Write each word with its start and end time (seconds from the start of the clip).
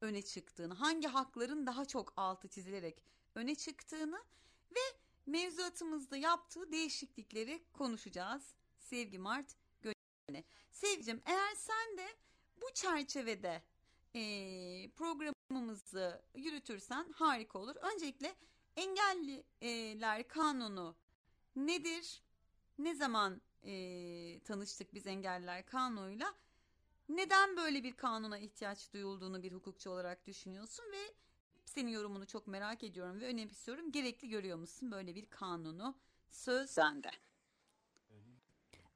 öne 0.00 0.22
çıktığını, 0.22 0.74
hangi 0.74 1.08
hakların 1.08 1.66
daha 1.66 1.84
çok 1.84 2.12
altı 2.16 2.48
çizilerek 2.48 3.02
öne 3.34 3.54
çıktığını 3.54 4.24
ve 4.70 4.98
mevzuatımızda 5.26 6.16
yaptığı 6.16 6.72
değişiklikleri 6.72 7.64
konuşacağız. 7.72 8.54
Sevgi 8.78 9.18
Mart 9.18 9.56
Gölene. 9.80 10.44
Sevgicim 10.70 11.22
eğer 11.26 11.54
sen 11.54 11.98
de 11.98 12.08
bu 12.62 12.74
çerçevede 12.74 13.62
e, 14.14 14.20
programımızı 14.90 16.22
yürütürsen 16.34 17.12
harika 17.12 17.58
olur. 17.58 17.76
Öncelikle 17.76 18.34
engelliler 18.76 20.28
kanunu 20.28 20.96
nedir? 21.56 22.22
Ne 22.78 22.94
zaman 22.94 23.40
e, 23.62 24.40
tanıştık 24.44 24.94
biz 24.94 25.06
engelliler 25.06 25.66
kanunuyla? 25.66 26.34
Neden 27.08 27.56
böyle 27.56 27.82
bir 27.84 27.96
kanuna 27.96 28.38
ihtiyaç 28.38 28.92
duyulduğunu 28.92 29.42
bir 29.42 29.52
hukukçu 29.52 29.90
olarak 29.90 30.26
düşünüyorsun 30.26 30.84
ve 30.92 31.14
senin 31.64 31.90
yorumunu 31.90 32.26
çok 32.26 32.46
merak 32.46 32.84
ediyorum 32.84 33.20
ve 33.20 33.26
önemsiyorum. 33.26 33.92
Gerekli 33.92 34.28
görüyor 34.28 34.58
musun 34.58 34.90
böyle 34.90 35.14
bir 35.14 35.26
kanunu? 35.26 35.94
Söz 36.30 36.70
sende. 36.70 37.10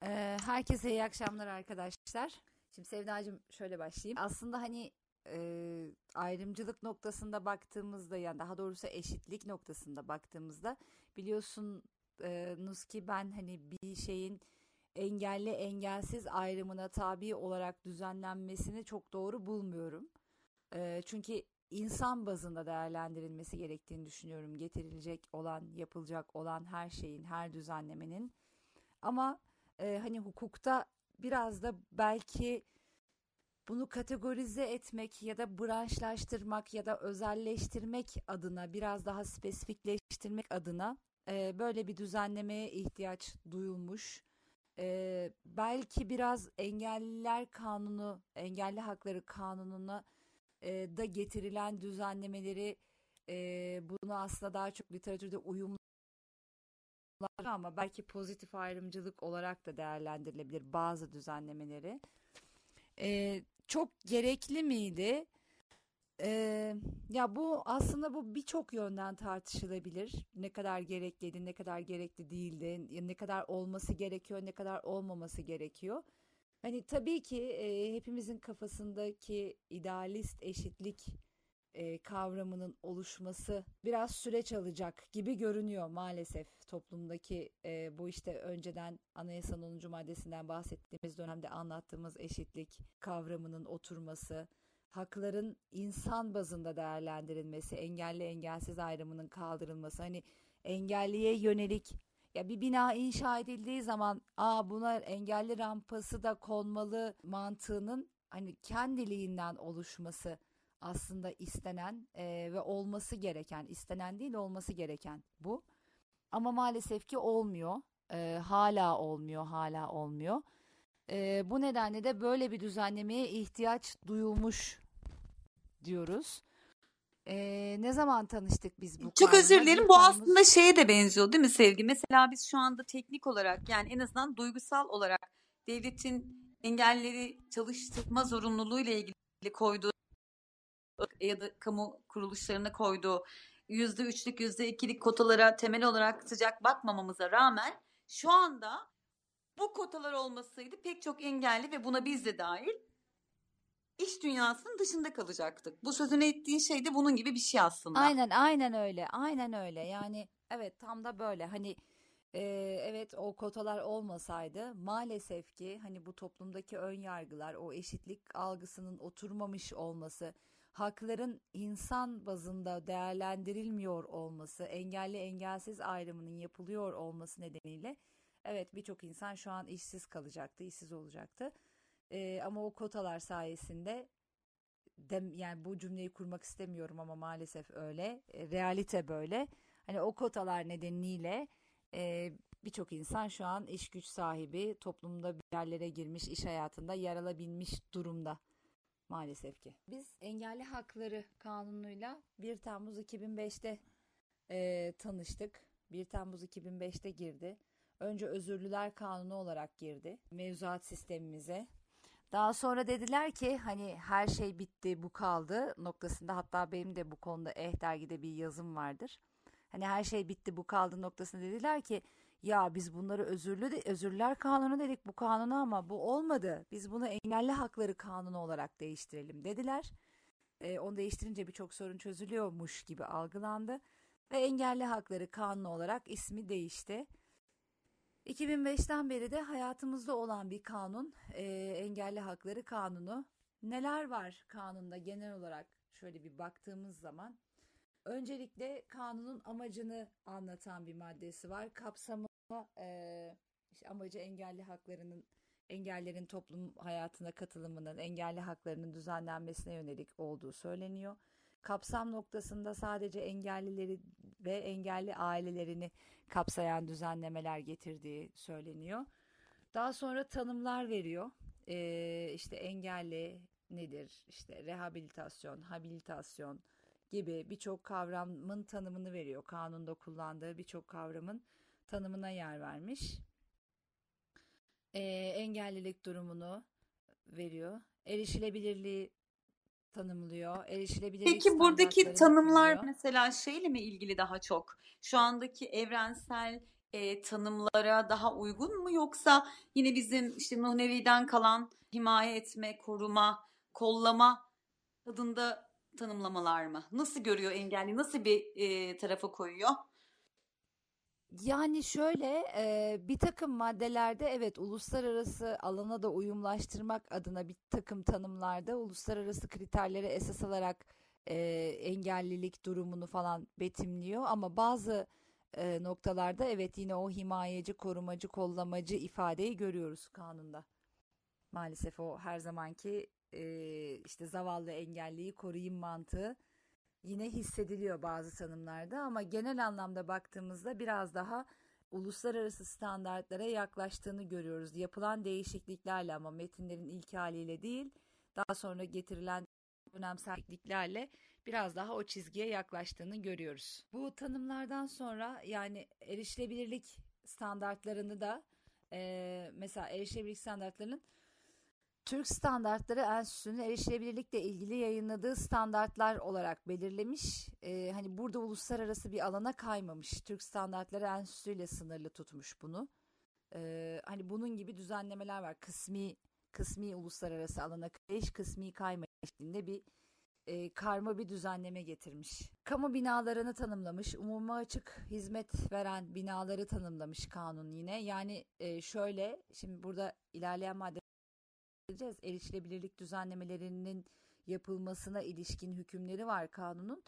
Ee, 0.02 0.36
herkese 0.44 0.90
iyi 0.90 1.04
akşamlar 1.04 1.46
arkadaşlar. 1.46 2.40
Şimdi 2.74 2.88
Sevdacığım 2.88 3.40
şöyle 3.50 3.78
başlayayım. 3.78 4.18
Aslında 4.20 4.60
hani 4.60 4.90
e, 5.26 5.90
ayrımcılık 6.14 6.82
noktasında 6.82 7.44
baktığımızda 7.44 8.16
yani 8.16 8.38
daha 8.38 8.58
doğrusu 8.58 8.86
eşitlik 8.86 9.46
noktasında 9.46 10.08
baktığımızda 10.08 10.76
biliyorsun 11.16 11.82
e, 12.22 12.56
Nuski 12.58 13.08
ben 13.08 13.30
hani 13.30 13.60
bir 13.70 13.94
şeyin 13.94 14.40
engelli 14.96 15.50
engelsiz 15.50 16.26
ayrımına 16.26 16.88
tabi 16.88 17.34
olarak 17.34 17.84
düzenlenmesini 17.84 18.84
çok 18.84 19.12
doğru 19.12 19.46
bulmuyorum. 19.46 20.08
E, 20.74 21.02
çünkü 21.06 21.42
insan 21.70 22.26
bazında 22.26 22.66
değerlendirilmesi 22.66 23.58
gerektiğini 23.58 24.06
düşünüyorum. 24.06 24.58
Getirilecek 24.58 25.28
olan, 25.32 25.64
yapılacak 25.74 26.36
olan 26.36 26.64
her 26.64 26.90
şeyin, 26.90 27.24
her 27.24 27.52
düzenlemenin. 27.52 28.32
Ama 29.02 29.38
e, 29.78 29.98
hani 30.02 30.20
hukukta 30.20 30.86
biraz 31.22 31.62
da 31.62 31.74
belki 31.92 32.64
bunu 33.68 33.88
kategorize 33.88 34.62
etmek 34.62 35.22
ya 35.22 35.38
da 35.38 35.58
branşlaştırmak 35.58 36.74
ya 36.74 36.86
da 36.86 36.98
özelleştirmek 37.00 38.14
adına 38.26 38.72
biraz 38.72 39.06
daha 39.06 39.24
spesifikleştirmek 39.24 40.46
adına 40.50 40.98
e, 41.28 41.58
böyle 41.58 41.86
bir 41.86 41.96
düzenlemeye 41.96 42.70
ihtiyaç 42.70 43.34
duyulmuş. 43.50 44.22
E, 44.78 45.30
belki 45.44 46.08
biraz 46.10 46.48
engelliler 46.58 47.50
kanunu, 47.50 48.22
engelli 48.34 48.80
hakları 48.80 49.24
kanununa 49.24 50.04
e, 50.62 50.96
da 50.96 51.04
getirilen 51.04 51.80
düzenlemeleri 51.80 52.76
e, 53.28 53.34
bunu 53.82 54.14
aslında 54.14 54.54
daha 54.54 54.70
çok 54.70 54.92
literatürde 54.92 55.38
uyumlu 57.38 57.54
ama 57.54 57.76
belki 57.76 58.02
pozitif 58.02 58.54
ayrımcılık 58.54 59.22
olarak 59.22 59.66
da 59.66 59.76
değerlendirilebilir 59.76 60.72
bazı 60.72 61.12
düzenlemeleri. 61.12 62.00
E, 63.00 63.42
çok 63.66 64.00
gerekli 64.00 64.62
miydi? 64.62 65.24
Ee, 66.20 66.74
ya 67.08 67.36
bu 67.36 67.62
aslında 67.64 68.14
bu 68.14 68.34
birçok 68.34 68.72
yönden 68.72 69.14
tartışılabilir. 69.14 70.12
Ne 70.34 70.48
kadar 70.48 70.80
gerekliydi, 70.80 71.44
ne 71.44 71.52
kadar 71.52 71.78
gerekli 71.78 72.30
değildi, 72.30 73.06
ne 73.08 73.14
kadar 73.14 73.44
olması 73.48 73.92
gerekiyor, 73.92 74.44
ne 74.44 74.52
kadar 74.52 74.82
olmaması 74.82 75.42
gerekiyor. 75.42 76.02
Hani 76.62 76.82
tabii 76.82 77.22
ki 77.22 77.42
e, 77.42 77.94
hepimizin 77.94 78.38
kafasındaki 78.38 79.56
idealist 79.70 80.42
eşitlik 80.42 81.06
e, 81.74 81.98
kavramının 81.98 82.76
oluşması 82.82 83.64
biraz 83.84 84.14
süreç 84.14 84.52
alacak 84.52 85.12
gibi 85.12 85.34
görünüyor 85.34 85.88
maalesef 85.88 86.68
toplumdaki 86.68 87.50
e, 87.64 87.98
bu 87.98 88.08
işte 88.08 88.40
önceden 88.40 88.98
anayasanın 89.14 89.80
10. 89.80 89.90
maddesinden 89.90 90.48
bahsettiğimiz 90.48 91.18
dönemde 91.18 91.48
anlattığımız 91.48 92.16
eşitlik 92.16 92.78
kavramının 93.00 93.64
oturması, 93.64 94.48
hakların 94.90 95.56
insan 95.72 96.34
bazında 96.34 96.76
değerlendirilmesi, 96.76 97.76
engelli 97.76 98.22
engelsiz 98.22 98.78
ayrımının 98.78 99.28
kaldırılması, 99.28 100.02
hani 100.02 100.22
engelliye 100.64 101.36
yönelik 101.36 101.92
ya 102.34 102.48
bir 102.48 102.60
bina 102.60 102.94
inşa 102.94 103.38
edildiği 103.38 103.82
zaman 103.82 104.22
aa 104.36 104.70
buna 104.70 104.96
engelli 104.96 105.58
rampası 105.58 106.22
da 106.22 106.34
konmalı 106.34 107.14
mantığının 107.22 108.10
hani 108.30 108.54
kendiliğinden 108.54 109.56
oluşması 109.56 110.38
aslında 110.82 111.32
istenen 111.38 112.08
e, 112.14 112.24
ve 112.52 112.60
olması 112.60 113.16
gereken, 113.16 113.66
istenen 113.66 114.18
değil 114.18 114.34
olması 114.34 114.72
gereken 114.72 115.22
bu. 115.40 115.62
Ama 116.32 116.52
maalesef 116.52 117.08
ki 117.08 117.18
olmuyor. 117.18 117.80
E, 118.10 118.38
hala 118.44 118.98
olmuyor, 118.98 119.46
hala 119.46 119.88
olmuyor. 119.88 120.42
E, 121.10 121.50
bu 121.50 121.60
nedenle 121.60 122.04
de 122.04 122.20
böyle 122.20 122.50
bir 122.50 122.60
düzenlemeye 122.60 123.28
ihtiyaç 123.28 123.96
duyulmuş 124.06 124.82
diyoruz. 125.84 126.42
Ee, 127.26 127.76
ne 127.80 127.92
zaman 127.92 128.26
tanıştık 128.26 128.80
biz 128.80 129.04
bu 129.04 129.12
Çok 129.18 129.34
özür 129.34 129.62
dilerim. 129.62 129.88
Bu 129.88 129.96
aslında 129.96 130.44
şeye 130.44 130.76
de 130.76 130.88
benziyor 130.88 131.32
değil 131.32 131.42
mi 131.42 131.48
Sevgi? 131.48 131.84
Mesela 131.84 132.30
biz 132.30 132.46
şu 132.50 132.58
anda 132.58 132.84
teknik 132.84 133.26
olarak 133.26 133.68
yani 133.68 133.92
en 133.92 133.98
azından 133.98 134.36
duygusal 134.36 134.88
olarak 134.88 135.30
devletin 135.68 136.42
engelleri 136.62 137.38
çalıştırma 137.50 138.24
zorunluluğuyla 138.24 138.92
ilgili 138.92 139.52
koyduğu 139.52 139.91
ya 141.26 141.40
da 141.40 141.58
kamu 141.58 142.00
kuruluşlarına 142.08 142.72
koyduğu 142.72 143.24
yüzde 143.68 144.02
üçlük 144.02 144.40
yüzde 144.40 144.68
ikilik 144.68 145.02
kotalara 145.02 145.56
temel 145.56 145.84
olarak 145.84 146.28
sıcak 146.28 146.64
bakmamamıza 146.64 147.30
rağmen 147.30 147.74
şu 148.08 148.30
anda 148.30 148.92
bu 149.58 149.72
kotalar 149.72 150.12
olmasaydı 150.12 150.76
pek 150.82 151.02
çok 151.02 151.24
engelli 151.24 151.72
ve 151.72 151.84
buna 151.84 152.04
biz 152.04 152.24
de 152.24 152.38
dahil 152.38 152.74
iş 153.98 154.22
dünyasının 154.22 154.78
dışında 154.78 155.12
kalacaktık. 155.12 155.84
Bu 155.84 155.92
sözünü 155.92 156.24
ettiğin 156.24 156.58
şey 156.58 156.84
de 156.84 156.94
bunun 156.94 157.16
gibi 157.16 157.34
bir 157.34 157.40
şey 157.40 157.60
aslında. 157.60 157.98
Aynen 157.98 158.30
aynen 158.30 158.74
öyle 158.74 159.08
aynen 159.08 159.52
öyle 159.52 159.80
yani 159.80 160.28
evet 160.50 160.78
tam 160.80 161.04
da 161.04 161.18
böyle 161.18 161.46
hani 161.46 161.76
e, 162.34 162.40
evet 162.82 163.14
o 163.16 163.36
kotalar 163.36 163.78
olmasaydı 163.78 164.74
maalesef 164.74 165.54
ki 165.54 165.78
hani 165.82 166.06
bu 166.06 166.12
toplumdaki 166.12 166.78
ön 166.78 167.00
yargılar 167.00 167.54
o 167.54 167.72
eşitlik 167.72 168.36
algısının 168.36 168.98
oturmamış 168.98 169.72
olması 169.72 170.34
hakların 170.72 171.40
insan 171.52 172.26
bazında 172.26 172.86
değerlendirilmiyor 172.86 174.04
olması, 174.04 174.64
engelli 174.64 175.16
engelsiz 175.16 175.80
ayrımının 175.80 176.38
yapılıyor 176.38 176.92
olması 176.92 177.40
nedeniyle 177.40 177.96
evet 178.44 178.74
birçok 178.74 179.04
insan 179.04 179.34
şu 179.34 179.50
an 179.50 179.66
işsiz 179.66 180.06
kalacaktı, 180.06 180.64
işsiz 180.64 180.92
olacaktı. 180.92 181.52
Ee, 182.10 182.40
ama 182.44 182.64
o 182.64 182.74
kotalar 182.74 183.18
sayesinde 183.18 184.08
dem, 184.98 185.36
yani 185.36 185.64
bu 185.64 185.78
cümleyi 185.78 186.12
kurmak 186.12 186.44
istemiyorum 186.44 187.00
ama 187.00 187.16
maalesef 187.16 187.70
öyle. 187.70 188.22
E, 188.28 188.50
realite 188.50 189.08
böyle. 189.08 189.48
Hani 189.86 190.00
o 190.00 190.12
kotalar 190.12 190.68
nedeniyle 190.68 191.48
e, 191.94 192.32
birçok 192.64 192.92
insan 192.92 193.28
şu 193.28 193.44
an 193.46 193.66
iş 193.66 193.88
güç 193.88 194.04
sahibi, 194.04 194.76
toplumda 194.80 195.36
bir 195.36 195.42
yerlere 195.52 195.88
girmiş, 195.88 196.28
iş 196.28 196.44
hayatında 196.44 196.94
yer 196.94 197.16
alabilmiş 197.16 197.94
durumda 197.94 198.38
maalesef 199.12 199.60
ki. 199.60 199.74
Biz 199.88 200.14
engelli 200.20 200.62
hakları 200.62 201.24
kanunuyla 201.38 202.22
1 202.38 202.56
Temmuz 202.56 202.98
2005'te 202.98 203.78
e, 204.50 204.92
tanıştık. 204.98 205.60
1 205.90 206.04
Temmuz 206.04 206.42
2005'te 206.42 207.10
girdi. 207.10 207.56
Önce 208.00 208.26
özürlüler 208.26 208.94
kanunu 208.94 209.34
olarak 209.34 209.78
girdi 209.78 210.18
mevzuat 210.30 210.84
sistemimize. 210.84 211.66
Daha 212.32 212.54
sonra 212.54 212.86
dediler 212.86 213.32
ki 213.32 213.56
hani 213.56 213.96
her 213.96 214.26
şey 214.26 214.58
bitti 214.58 215.02
bu 215.02 215.10
kaldı 215.10 215.74
noktasında 215.78 216.36
hatta 216.36 216.72
benim 216.72 216.96
de 216.96 217.10
bu 217.10 217.16
konuda 217.16 217.50
Eh 217.50 217.80
dergide 217.80 218.22
bir 218.22 218.34
yazım 218.34 218.76
vardır. 218.76 219.18
Hani 219.72 219.86
her 219.86 220.04
şey 220.04 220.28
bitti 220.28 220.56
bu 220.56 220.64
kaldı 220.64 221.02
noktasında 221.02 221.42
dediler 221.42 221.82
ki 221.82 222.02
ya 222.42 222.74
biz 222.74 222.94
bunları 222.94 223.22
özürlü 223.22 223.72
de, 223.72 223.82
özürler 223.84 224.38
kanunu 224.38 224.78
dedik 224.78 225.06
bu 225.06 225.12
kanunu 225.12 225.54
ama 225.54 225.88
bu 225.88 226.12
olmadı. 226.14 226.66
Biz 226.72 226.90
bunu 226.90 227.06
engelli 227.06 227.52
hakları 227.52 227.94
kanunu 227.94 228.38
olarak 228.38 228.80
değiştirelim 228.80 229.44
dediler. 229.44 229.92
Ee, 230.60 230.78
onu 230.78 230.96
değiştirince 230.96 231.46
birçok 231.46 231.74
sorun 231.74 231.98
çözülüyormuş 231.98 232.82
gibi 232.82 233.04
algılandı. 233.04 233.80
Ve 234.32 234.38
engelli 234.38 234.84
hakları 234.84 235.30
kanunu 235.30 235.68
olarak 235.68 236.02
ismi 236.06 236.48
değişti. 236.48 237.06
2005'ten 238.26 239.10
beri 239.10 239.30
de 239.30 239.40
hayatımızda 239.40 240.16
olan 240.16 240.50
bir 240.50 240.62
kanun, 240.62 241.14
e, 241.32 241.44
engelli 241.76 242.20
hakları 242.20 242.64
kanunu. 242.64 243.24
Neler 243.62 244.04
var 244.08 244.44
kanunda 244.48 244.98
genel 244.98 245.34
olarak 245.34 245.66
şöyle 245.92 246.24
bir 246.24 246.38
baktığımız 246.38 246.98
zaman 246.98 247.38
Öncelikle 248.04 248.82
kanunun 248.88 249.42
amacını 249.44 250.10
anlatan 250.26 250.86
bir 250.86 250.94
maddesi 250.94 251.50
var. 251.50 251.74
Kapsamı 251.74 252.28
e, 252.78 253.36
işte 253.70 253.88
amacı 253.88 254.18
engelli 254.18 254.62
haklarının 254.62 255.24
engellerin 255.68 256.26
toplum 256.26 256.74
hayatına 256.76 257.32
katılımının, 257.32 257.98
engelli 257.98 258.40
haklarının 258.40 258.94
düzenlenmesine 258.94 259.74
yönelik 259.74 260.08
olduğu 260.18 260.52
söyleniyor. 260.52 261.16
Kapsam 261.62 262.12
noktasında 262.12 262.74
sadece 262.74 263.20
engellileri 263.20 264.00
ve 264.40 264.56
engelli 264.56 265.14
ailelerini 265.14 265.90
kapsayan 266.28 266.88
düzenlemeler 266.88 267.58
getirdiği 267.58 268.30
söyleniyor. 268.34 269.06
Daha 269.74 269.92
sonra 269.92 270.28
tanımlar 270.28 270.88
veriyor. 270.88 271.30
Ee, 271.68 272.30
işte 272.34 272.56
engelli 272.56 273.42
nedir? 273.70 274.24
İşte 274.28 274.64
rehabilitasyon, 274.64 275.62
habilitasyon, 275.62 276.60
gibi 277.10 277.46
birçok 277.50 277.82
kavramın 277.82 278.62
tanımını 278.62 279.12
veriyor. 279.12 279.42
Kanunda 279.44 279.94
kullandığı 279.94 280.58
birçok 280.58 280.86
kavramın 280.86 281.42
tanımına 281.92 282.30
yer 282.30 282.60
vermiş. 282.60 283.18
E, 284.94 285.02
engellilik 285.36 286.04
durumunu 286.04 286.64
veriyor. 287.26 287.80
Erişilebilirliği 288.06 289.12
tanımlıyor. 289.92 290.68
Erişilebilirlik 290.68 291.32
Peki 291.32 291.58
buradaki 291.58 292.14
tanımlar 292.14 292.54
tanımlıyor. 292.54 292.84
mesela 292.84 293.30
şeyle 293.30 293.68
mi 293.68 293.80
ilgili 293.80 294.18
daha 294.18 294.38
çok? 294.40 294.76
Şu 295.02 295.18
andaki 295.18 295.68
evrensel 295.68 296.60
e, 296.92 297.22
tanımlara 297.22 298.08
daha 298.08 298.34
uygun 298.34 298.82
mu 298.82 298.92
yoksa 298.92 299.46
yine 299.74 299.94
bizim 299.94 300.36
işte 300.36 300.62
Nuh 300.62 301.26
kalan 301.26 301.70
himaye 301.92 302.36
etme, 302.36 302.76
koruma, 302.76 303.48
kollama 303.72 304.50
adında 305.06 305.70
tanımlamalar 305.98 306.66
mı? 306.66 306.84
Nasıl 306.92 307.20
görüyor 307.20 307.52
engelli? 307.52 307.96
Nasıl 307.96 308.24
bir 308.24 308.44
e, 308.56 308.98
tarafa 308.98 309.30
koyuyor? 309.30 309.70
Yani 311.40 311.82
şöyle 311.82 312.44
e, 312.56 312.98
bir 313.08 313.18
takım 313.18 313.50
maddelerde 313.50 314.26
evet 314.26 314.58
uluslararası 314.58 315.58
alana 315.62 316.02
da 316.02 316.08
uyumlaştırmak 316.08 317.02
adına 317.10 317.48
bir 317.48 317.56
takım 317.70 318.02
tanımlarda 318.02 318.76
uluslararası 318.76 319.48
kriterlere 319.48 320.06
esas 320.06 320.44
alarak 320.44 320.86
e, 321.26 321.36
engellilik 321.80 322.64
durumunu 322.64 323.06
falan 323.06 323.46
betimliyor 323.58 324.22
ama 324.26 324.56
bazı 324.56 325.06
e, 325.54 325.82
noktalarda 325.82 326.44
evet 326.44 326.78
yine 326.78 326.94
o 326.94 327.10
himayeci, 327.10 327.72
korumacı, 327.72 328.28
kollamacı 328.28 328.96
ifadeyi 328.96 329.56
görüyoruz 329.56 330.06
kanunda. 330.06 330.64
Maalesef 331.52 332.00
o 332.00 332.18
her 332.18 332.38
zamanki 332.38 333.06
e, 333.32 333.42
işte 333.94 334.26
zavallı 334.26 334.72
engelliyi 334.72 335.32
koruyayım 335.32 335.76
mantığı 335.76 336.36
yine 337.02 337.30
hissediliyor 337.30 338.02
bazı 338.02 338.36
tanımlarda 338.36 339.00
ama 339.00 339.22
genel 339.22 339.66
anlamda 339.66 340.08
baktığımızda 340.08 340.78
biraz 340.78 341.14
daha 341.14 341.46
uluslararası 341.90 342.64
standartlara 342.64 343.44
yaklaştığını 343.44 344.22
görüyoruz. 344.22 344.76
Yapılan 344.76 345.24
değişikliklerle 345.24 346.14
ama 346.14 346.30
metinlerin 346.30 346.88
ilk 346.88 347.12
haliyle 347.12 347.62
değil 347.62 347.90
daha 348.36 348.54
sonra 348.54 348.84
getirilen 348.84 349.46
önemselliklerle 349.92 351.08
biraz 351.46 351.76
daha 351.76 351.94
o 351.94 352.02
çizgiye 352.02 352.48
yaklaştığını 352.48 353.16
görüyoruz. 353.16 353.84
Bu 353.92 354.14
tanımlardan 354.14 354.86
sonra 354.86 355.42
yani 355.46 355.88
erişilebilirlik 356.00 356.98
standartlarını 357.24 358.20
da 358.20 358.42
e, 358.92 359.50
mesela 359.54 359.88
erişilebilirlik 359.88 360.38
standartlarının 360.38 361.02
Türk 362.04 362.26
Standartları 362.28 363.00
Enstitüsü'nün 363.00 363.58
erişilebilirlikle 363.58 364.42
ilgili 364.42 364.74
yayınladığı 364.74 365.36
standartlar 365.36 366.16
olarak 366.16 366.68
belirlemiş. 366.68 367.48
Ee, 367.62 367.90
hani 367.94 368.18
burada 368.18 368.38
uluslararası 368.38 369.12
bir 369.12 369.26
alana 369.26 369.56
kaymamış. 369.56 370.10
Türk 370.10 370.42
Standartları 370.42 371.04
Enstitüsü 371.04 371.52
ile 371.52 371.66
sınırlı 371.66 372.10
tutmuş 372.10 372.62
bunu. 372.62 372.88
Ee, 373.54 374.00
hani 374.04 374.30
bunun 374.30 374.56
gibi 374.56 374.76
düzenlemeler 374.76 375.42
var. 375.42 375.60
Kısmi 375.60 376.16
kısmi 376.52 376.94
uluslararası 376.94 377.62
alana 377.62 377.88
kayış, 377.88 378.32
kısmi 378.32 378.72
kayma 378.72 379.04
şeklinde 379.24 379.66
bir 379.66 379.82
e, 380.46 380.72
karma 380.74 381.18
bir 381.18 381.28
düzenleme 381.28 381.82
getirmiş. 381.82 382.50
Kamu 382.64 382.94
binalarını 382.94 383.54
tanımlamış, 383.54 384.14
umuma 384.14 384.56
açık 384.56 385.06
hizmet 385.10 385.72
veren 385.72 386.14
binaları 386.14 386.66
tanımlamış 386.66 387.28
kanun 387.28 387.70
yine. 387.70 388.02
Yani 388.02 388.44
e, 388.60 388.82
şöyle, 388.82 389.42
şimdi 389.52 389.82
burada 389.82 390.12
ilerleyen 390.32 390.76
madde 390.76 391.01
edeceğiz. 391.92 392.16
Erişilebilirlik 392.22 392.98
düzenlemelerinin 392.98 394.04
yapılmasına 394.46 395.22
ilişkin 395.22 395.72
hükümleri 395.72 396.26
var 396.26 396.50
kanunun. 396.50 397.02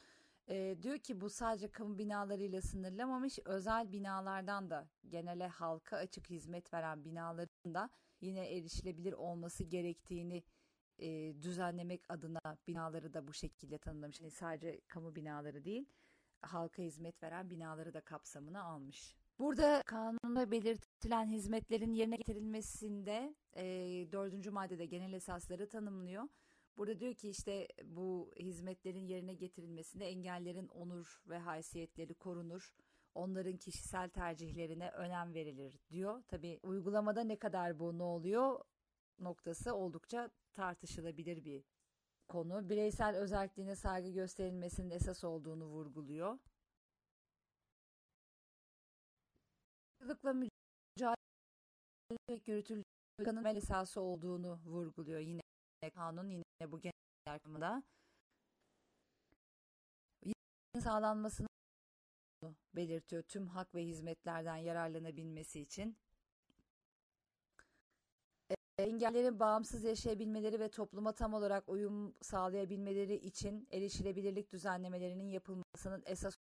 E, 0.48 0.76
diyor 0.82 0.98
ki 0.98 1.20
bu 1.20 1.30
sadece 1.30 1.68
kamu 1.68 1.98
binalarıyla 1.98 2.62
sınırlamamış 2.62 3.38
özel 3.44 3.92
binalardan 3.92 4.70
da 4.70 4.88
genele 5.08 5.46
halka 5.46 5.96
açık 5.96 6.30
hizmet 6.30 6.74
veren 6.74 7.04
binaların 7.04 7.74
da 7.74 7.90
yine 8.20 8.56
erişilebilir 8.56 9.12
olması 9.12 9.64
gerektiğini 9.64 10.42
e, 10.98 11.42
düzenlemek 11.42 12.02
adına 12.08 12.56
binaları 12.66 13.14
da 13.14 13.28
bu 13.28 13.32
şekilde 13.32 13.78
tanımlamış. 13.78 14.20
Yani 14.20 14.30
sadece 14.30 14.80
kamu 14.88 15.14
binaları 15.14 15.64
değil 15.64 15.86
halka 16.42 16.82
hizmet 16.82 17.22
veren 17.22 17.50
binaları 17.50 17.94
da 17.94 18.00
kapsamına 18.00 18.62
almış. 18.62 19.16
Burada 19.38 19.82
kanunda 19.86 20.50
belirtilen 20.50 21.26
hizmetlerin 21.26 21.92
yerine 21.92 22.16
getirilmesinde 22.16 23.34
dördüncü 24.12 24.50
maddede 24.50 24.86
genel 24.86 25.12
esasları 25.12 25.68
tanımlıyor. 25.68 26.22
Burada 26.76 27.00
diyor 27.00 27.14
ki 27.14 27.28
işte 27.28 27.68
bu 27.84 28.30
hizmetlerin 28.38 29.06
yerine 29.06 29.34
getirilmesinde 29.34 30.06
engellerin 30.06 30.68
onur 30.68 31.22
ve 31.28 31.38
haysiyetleri 31.38 32.14
korunur. 32.14 32.74
Onların 33.14 33.56
kişisel 33.56 34.08
tercihlerine 34.08 34.90
önem 34.90 35.34
verilir 35.34 35.78
diyor. 35.90 36.22
Tabi 36.22 36.60
uygulamada 36.62 37.24
ne 37.24 37.36
kadar 37.36 37.78
bu 37.78 37.98
ne 37.98 38.02
oluyor 38.02 38.60
noktası 39.18 39.74
oldukça 39.74 40.30
tartışılabilir 40.52 41.44
bir 41.44 41.64
konu. 42.28 42.68
Bireysel 42.68 43.16
özelliğine 43.16 43.76
saygı 43.76 44.10
gösterilmesinin 44.10 44.90
esas 44.90 45.24
olduğunu 45.24 45.64
vurguluyor. 45.64 46.38
Haksızlıkla 50.04 50.32
mücadele 50.32 51.16
yürütülüyor 52.46 52.84
temel 53.24 53.56
esası 53.56 54.00
olduğunu 54.00 54.60
vurguluyor 54.64 55.20
yine 55.20 55.40
kanun 55.94 56.30
yine 56.30 56.72
bu 56.72 56.80
genel 56.80 56.92
yargımda. 57.26 57.82
sağlanmasını 60.80 61.48
belirtiyor 62.76 63.22
tüm 63.22 63.46
hak 63.48 63.74
ve 63.74 63.84
hizmetlerden 63.84 64.56
yararlanabilmesi 64.56 65.60
için. 65.60 65.96
engellerin 68.78 69.40
bağımsız 69.40 69.84
yaşayabilmeleri 69.84 70.60
ve 70.60 70.70
topluma 70.70 71.12
tam 71.14 71.34
olarak 71.34 71.68
uyum 71.68 72.14
sağlayabilmeleri 72.22 73.14
için 73.14 73.68
erişilebilirlik 73.72 74.52
düzenlemelerinin 74.52 75.28
yapılmasının 75.28 76.02
esas 76.06 76.34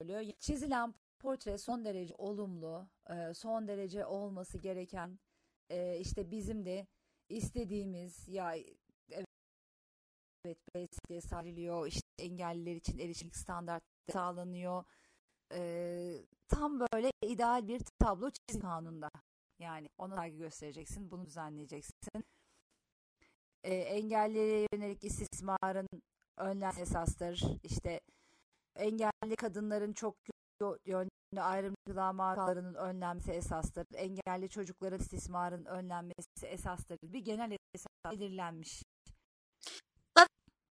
oluyor. 0.00 0.32
Çizilen 0.38 0.94
portre 1.26 1.58
son 1.58 1.84
derece 1.84 2.14
olumlu, 2.18 2.88
e, 3.10 3.34
son 3.34 3.68
derece 3.68 4.06
olması 4.06 4.58
gereken, 4.58 5.18
e, 5.70 5.98
işte 5.98 6.30
bizim 6.30 6.64
de 6.64 6.86
istediğimiz 7.28 8.28
ya 8.28 8.54
evet 10.44 10.58
belediye 10.74 11.20
sağlanıyor, 11.20 11.86
işte 11.86 12.08
engelliler 12.18 12.76
için 12.76 12.98
erişimlik 12.98 13.36
standart 13.36 13.82
sağlanıyor. 14.12 14.84
E, 15.52 15.60
tam 16.48 16.80
böyle 16.80 17.10
ideal 17.22 17.68
bir 17.68 17.80
tablo 17.98 18.30
çizim 18.30 18.62
kanunda. 18.62 19.10
Yani 19.58 19.88
ona 19.98 20.14
saygı 20.16 20.36
göstereceksin, 20.38 21.10
bunu 21.10 21.26
düzenleyeceksin. 21.26 22.24
Engellilere 23.64 24.66
yönelik 24.72 25.04
istismarın 25.04 25.88
önlenmesi 26.38 26.80
esastır. 26.80 27.42
İşte 27.62 28.00
engelli 28.76 29.36
kadınların 29.36 29.92
çok 29.92 30.16
yönlü 30.86 31.15
ayrımcılığa 31.36 32.12
maruz 32.12 32.74
önlenmesi 32.76 33.32
esastır. 33.32 33.86
Engelli 33.94 34.48
çocukların 34.48 35.00
istismarın 35.00 35.64
önlenmesi 35.64 36.46
esastır. 36.46 36.98
Bir 37.02 37.18
genel 37.18 37.56
esas 37.74 38.12
belirlenmiş. 38.12 38.82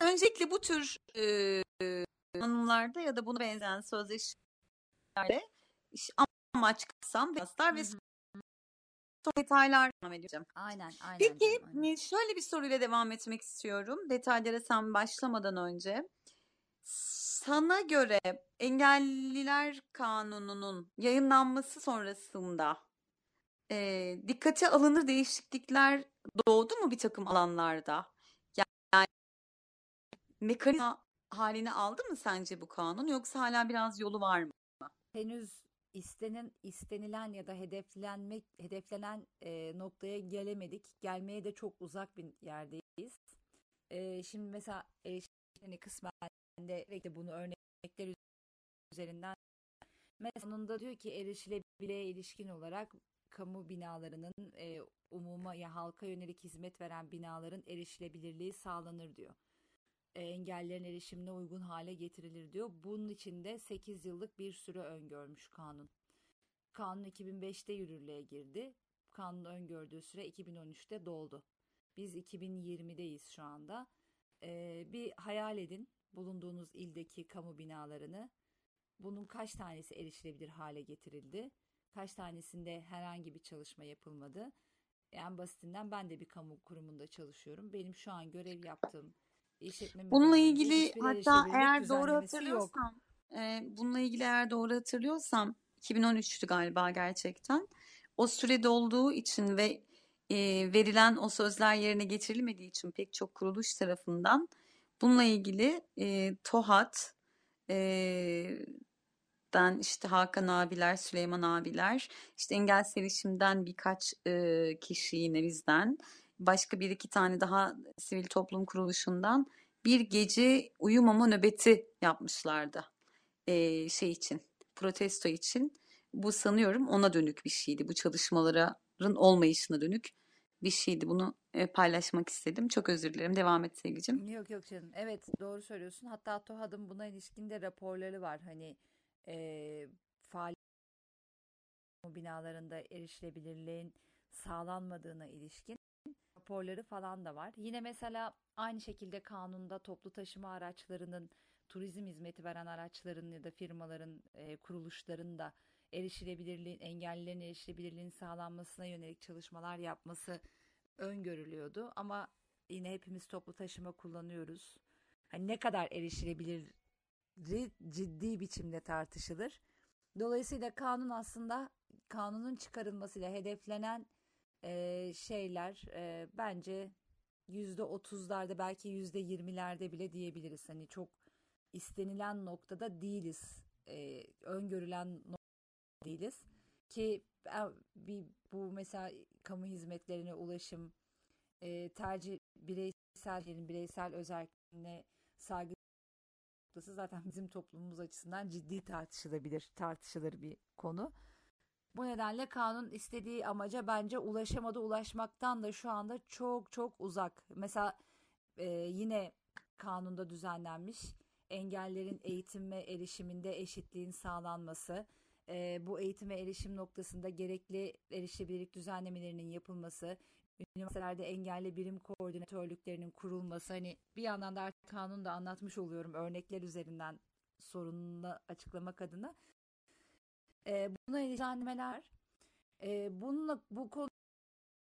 Öncelikle 0.01 0.51
bu 0.51 0.61
tür 0.61 0.97
e, 1.17 1.23
ya 3.01 3.17
da 3.17 3.27
buna 3.27 3.41
benzeyen 3.41 3.81
sözleşmelerde 3.81 5.49
amaç 6.55 6.85
kapsam 6.87 7.37
ve 7.37 7.43
aslar 7.43 7.75
ve 7.75 7.85
son 7.85 8.01
detaylar 9.39 9.91
devam 10.03 10.13
edeceğim. 10.13 10.47
Aynen, 10.55 10.93
aynen. 11.03 11.19
Peki 11.19 11.61
aynen. 11.75 11.95
şöyle 11.95 12.37
bir 12.37 12.41
soruyla 12.41 12.81
devam 12.81 13.13
etmek 13.13 13.43
istiyorum. 13.43 14.11
Detaylara 14.11 14.61
sen 14.61 14.95
başlamadan 14.95 15.57
önce. 15.57 16.09
Sana 16.85 17.81
göre 17.81 18.21
Engelliler 18.59 19.83
Kanunu'nun 19.93 20.93
yayınlanması 20.99 21.81
sonrasında 21.81 22.79
e, 23.71 24.17
dikkate 24.29 24.69
alınır 24.69 25.09
değişiklikler 25.09 26.05
doğdu 26.47 26.75
mu 26.77 26.91
bir 26.91 26.99
takım 26.99 27.29
alanlarda? 27.29 28.07
Yani 28.57 29.07
mekanizma 30.41 31.03
halini 31.31 31.73
aldı 31.73 32.03
mı 32.05 32.17
sence 32.17 32.61
bu 32.61 32.69
kanun 32.69 33.07
yoksa 33.07 33.41
hala 33.41 33.69
biraz 33.69 34.01
yolu 34.01 34.21
var 34.21 34.43
mı? 34.43 34.53
Henüz 35.13 35.63
istenen 35.95 36.53
istenilen 36.63 37.33
ya 37.33 37.47
da 37.47 37.55
hedeflenmek 37.55 38.45
hedeflenen 38.59 39.27
e, 39.41 39.79
noktaya 39.79 40.19
gelemedik. 40.19 41.01
Gelmeye 41.01 41.45
de 41.45 41.55
çok 41.55 41.75
uzak 41.81 42.17
bir 42.17 42.33
yerdeyiz. 42.41 43.21
E, 43.91 44.23
şimdi 44.23 44.51
mesela 44.51 44.85
erişimini 45.05 45.79
kısmen 45.81 46.12
de 46.59 47.15
bunu 47.15 47.31
örnekler 47.31 48.15
üzerinden 48.93 49.35
mesela 50.21 50.41
sonunda 50.41 50.81
diyor 50.81 50.97
ki 50.97 51.11
erişilebilirliğe 51.13 52.05
ilişkin 52.05 52.49
olarak 52.49 52.95
kamu 53.31 53.69
binalarının 53.69 54.33
e, 54.59 54.81
umuma 55.11 55.55
ya 55.55 55.75
halka 55.75 56.07
yönelik 56.07 56.45
hizmet 56.45 56.81
veren 56.81 57.13
binaların 57.13 57.63
erişilebilirliği 57.67 58.53
sağlanır 58.53 59.17
diyor. 59.17 59.35
E, 60.15 60.23
engellerin 60.23 60.85
erişimine 60.85 61.33
uygun 61.33 61.61
hale 61.61 61.95
getirilir 61.95 62.53
diyor. 62.53 62.71
Bunun 62.85 63.09
için 63.09 63.45
de 63.45 63.59
8 63.59 64.05
yıllık 64.05 64.39
bir 64.39 64.53
süre 64.53 64.81
öngörmüş 64.81 65.49
kanun. 65.49 65.91
Kanun 66.73 67.05
2005'te 67.05 67.73
yürürlüğe 67.73 68.23
girdi. 68.23 68.75
Kanun 69.11 69.45
öngördüğü 69.45 70.03
süre 70.03 70.29
2013'te 70.29 71.05
doldu. 71.05 71.43
Biz 71.97 72.17
2020'deyiz 72.17 73.31
şu 73.31 73.43
anda. 73.43 73.87
Ee, 74.43 74.87
bir 74.93 75.13
hayal 75.17 75.59
edin 75.59 75.89
bulunduğunuz 76.15 76.75
ildeki 76.75 77.27
kamu 77.27 77.59
binalarını. 77.59 78.31
Bunun 78.99 79.25
kaç 79.25 79.53
tanesi 79.53 79.95
erişilebilir 79.95 80.49
hale 80.49 80.83
getirildi? 80.83 81.51
Kaç 81.91 82.15
tanesinde 82.15 82.81
herhangi 82.81 83.35
bir 83.35 83.41
çalışma 83.41 83.85
yapılmadı? 83.85 84.53
En 85.13 85.39
basitinden 85.39 85.91
ben 85.91 86.11
de 86.11 86.21
bir 86.21 86.27
kamu 86.27 86.61
kurumunda 86.61 87.07
çalışıyorum. 87.07 87.73
Benim 87.73 87.97
şu 87.97 88.13
an 88.13 88.31
görev 88.31 88.65
yaptığım 88.65 89.15
işletme 89.61 90.11
Bununla 90.11 90.37
ilgili 90.37 90.93
hatta 91.01 91.47
eğer 91.55 91.89
doğru 91.89 92.13
hatırlıyorsam 92.13 93.01
e, 93.37 93.63
bununla 93.65 94.01
ilgili 94.01 94.23
eğer 94.23 94.51
doğru 94.51 94.75
hatırlıyorsam 94.75 95.55
2013'tü 95.81 96.47
galiba 96.47 96.91
gerçekten. 96.91 97.69
O 98.17 98.27
süre 98.27 98.63
dolduğu 98.63 99.13
için 99.13 99.57
ve 99.57 99.83
e, 100.31 100.37
verilen 100.73 101.17
o 101.17 101.29
sözler 101.29 101.75
yerine 101.75 102.05
getirilmediği 102.05 102.69
için 102.69 102.91
pek 102.91 103.13
çok 103.13 103.35
kuruluş 103.35 103.75
tarafından 103.75 104.49
bununla 105.03 105.25
ilgili 105.25 105.83
e, 106.01 106.37
TOHAT 106.45 107.15
e, 107.71 107.77
den 109.55 109.79
işte 109.79 110.09
Hakan 110.09 110.49
abiler, 110.49 110.97
Süleyman 110.97 111.43
abiler, 111.43 112.09
işte 112.39 112.55
engel 112.55 112.85
serişimden 112.85 113.67
birkaç 113.67 114.15
e, 114.27 114.79
kişi 114.81 115.17
yine 115.17 115.43
bizden, 115.43 115.99
başka 116.41 116.81
bir 116.81 116.91
iki 116.91 117.09
tane 117.09 117.41
daha 117.41 117.77
sivil 117.99 118.25
toplum 118.25 118.65
kuruluşundan 118.67 119.47
bir 119.85 120.01
gece 120.01 120.73
uyumama 120.79 121.27
nöbeti 121.27 121.87
yapmışlardı 122.03 122.85
e, 123.47 123.89
şey 123.89 124.11
için, 124.11 124.41
protesto 124.75 125.29
için. 125.29 125.81
Bu 126.15 126.33
sanıyorum 126.33 126.89
ona 126.89 127.13
dönük 127.13 127.45
bir 127.45 127.51
şeydi. 127.51 127.89
Bu 127.89 127.95
çalışmaların 127.95 129.15
olmayışına 129.17 129.81
dönük 129.81 130.09
bir 130.63 130.71
şeydi. 130.71 131.09
Bunu 131.09 131.35
e, 131.55 131.67
paylaşmak 131.67 132.29
istedim. 132.29 132.69
Çok 132.69 132.89
özür 132.89 133.15
dilerim. 133.15 133.37
Devam 133.37 133.65
et 133.65 133.79
sevgicim. 133.79 134.29
Yok 134.29 134.51
yok 134.51 134.67
canım. 134.67 134.91
Evet 134.95 135.29
doğru 135.41 135.63
söylüyorsun. 135.63 136.07
Hatta 136.07 136.45
TOHAD'ın 136.45 136.91
buna 136.91 137.07
ilişkin 137.07 137.51
de 137.51 137.61
raporları 137.61 138.23
var. 138.23 138.41
Hani 138.41 138.77
e, 139.29 139.35
faaliyet 140.21 140.59
binalarında 142.05 142.81
erişilebilirliğin 142.91 143.95
sağlanmadığına 144.31 145.27
ilişkin 145.27 145.77
raporları 146.39 146.83
falan 146.83 147.25
da 147.25 147.35
var. 147.35 147.53
Yine 147.57 147.81
mesela 147.81 148.35
aynı 148.57 148.81
şekilde 148.81 149.21
kanunda 149.21 149.79
toplu 149.79 150.11
taşıma 150.11 150.53
araçlarının 150.53 151.31
turizm 151.69 152.07
hizmeti 152.07 152.45
veren 152.45 152.67
araçların 152.67 153.31
ya 153.31 153.45
da 153.45 153.51
firmaların, 153.51 154.23
e, 154.35 154.57
kuruluşların 154.57 155.39
da 155.39 155.53
erişilebilirliğin, 155.93 156.81
engellilerin 156.81 157.41
erişilebilirliğinin 157.41 158.11
sağlanmasına 158.11 158.87
yönelik 158.87 159.21
çalışmalar 159.21 159.79
yapması 159.79 160.41
öngörülüyordu. 160.99 161.93
Ama 161.97 162.29
yine 162.69 162.93
hepimiz 162.93 163.27
toplu 163.27 163.53
taşıma 163.53 163.93
kullanıyoruz. 163.93 164.77
Hani 165.29 165.49
ne 165.49 165.57
kadar 165.57 165.89
erişilebilir 165.91 166.75
ciddi 167.89 168.41
biçimde 168.41 168.81
tartışılır. 168.81 169.61
Dolayısıyla 170.19 170.75
kanun 170.75 171.11
aslında 171.11 171.71
kanunun 172.09 172.57
çıkarılmasıyla 172.57 173.33
hedeflenen 173.33 174.07
e, 174.65 175.13
şeyler 175.15 175.83
e, 175.95 176.29
bence 176.35 176.91
yüzde 177.49 177.83
otuzlarda 177.83 178.59
belki 178.59 178.89
yüzde 178.89 179.19
yirmilerde 179.19 179.93
bile 179.93 180.13
diyebiliriz. 180.13 180.69
Hani 180.69 180.89
çok 180.89 181.09
istenilen 181.73 182.45
noktada 182.45 183.01
değiliz. 183.01 183.63
E, 183.89 184.25
öngörülen 184.41 185.23
değiliz. 186.05 186.43
Ki 186.89 187.25
bir 187.97 188.27
bu 188.53 188.73
mesela 188.73 189.11
kamu 189.43 189.67
hizmetlerine 189.67 190.35
ulaşım 190.35 190.93
e, 191.61 191.89
tercih 191.89 192.39
bireysel 192.55 193.69
bireysel 193.69 194.15
özelliğine 194.15 195.05
saygı 195.37 195.75
noktası 196.69 196.95
zaten 196.95 197.25
bizim 197.25 197.49
toplumumuz 197.49 198.01
açısından 198.01 198.49
ciddi 198.49 198.85
tartışılabilir, 198.85 199.71
tartışılır 199.77 200.41
bir 200.41 200.57
konu. 200.79 201.13
Bu 201.97 202.05
nedenle 202.05 202.47
kanun 202.47 202.91
istediği 202.91 203.47
amaca 203.47 203.87
bence 203.87 204.19
ulaşamadı. 204.19 204.81
Ulaşmaktan 204.81 205.63
da 205.63 205.73
şu 205.73 205.91
anda 205.91 206.21
çok 206.29 206.73
çok 206.73 206.93
uzak. 206.99 207.43
Mesela 207.57 207.99
e, 208.57 208.67
yine 208.71 209.33
kanunda 209.79 210.31
düzenlenmiş 210.31 211.15
engellerin 211.51 212.21
eğitim 212.23 212.71
ve 212.71 212.81
erişiminde 212.81 213.61
eşitliğin 213.61 214.11
sağlanması, 214.11 215.07
e, 215.49 215.87
bu 215.87 216.01
eğitim 216.01 216.31
ve 216.31 216.41
erişim 216.41 216.77
noktasında 216.77 217.29
gerekli 217.29 217.93
erişebilirlik 218.11 218.73
düzenlemelerinin 218.75 219.51
yapılması, 219.51 220.17
üniversitelerde 220.77 221.25
engelli 221.25 221.77
birim 221.77 221.99
koordinatörlüklerinin 221.99 223.11
kurulması 223.11 223.73
hani 223.73 223.97
bir 224.17 224.23
yandan 224.23 224.57
da 224.57 224.61
artık 224.61 224.89
kanunu 224.89 225.25
da 225.25 225.33
anlatmış 225.33 225.79
oluyorum 225.79 226.15
örnekler 226.15 226.63
üzerinden 226.63 227.21
sorununu 227.59 228.39
açıklamak 228.49 229.03
adına. 229.03 229.35
E, 230.67 230.91
buna 231.09 231.21
ilgilenmeler 231.21 232.03
e, 232.83 233.21
bununla 233.21 233.61
bu 233.71 233.91
konu 233.91 234.09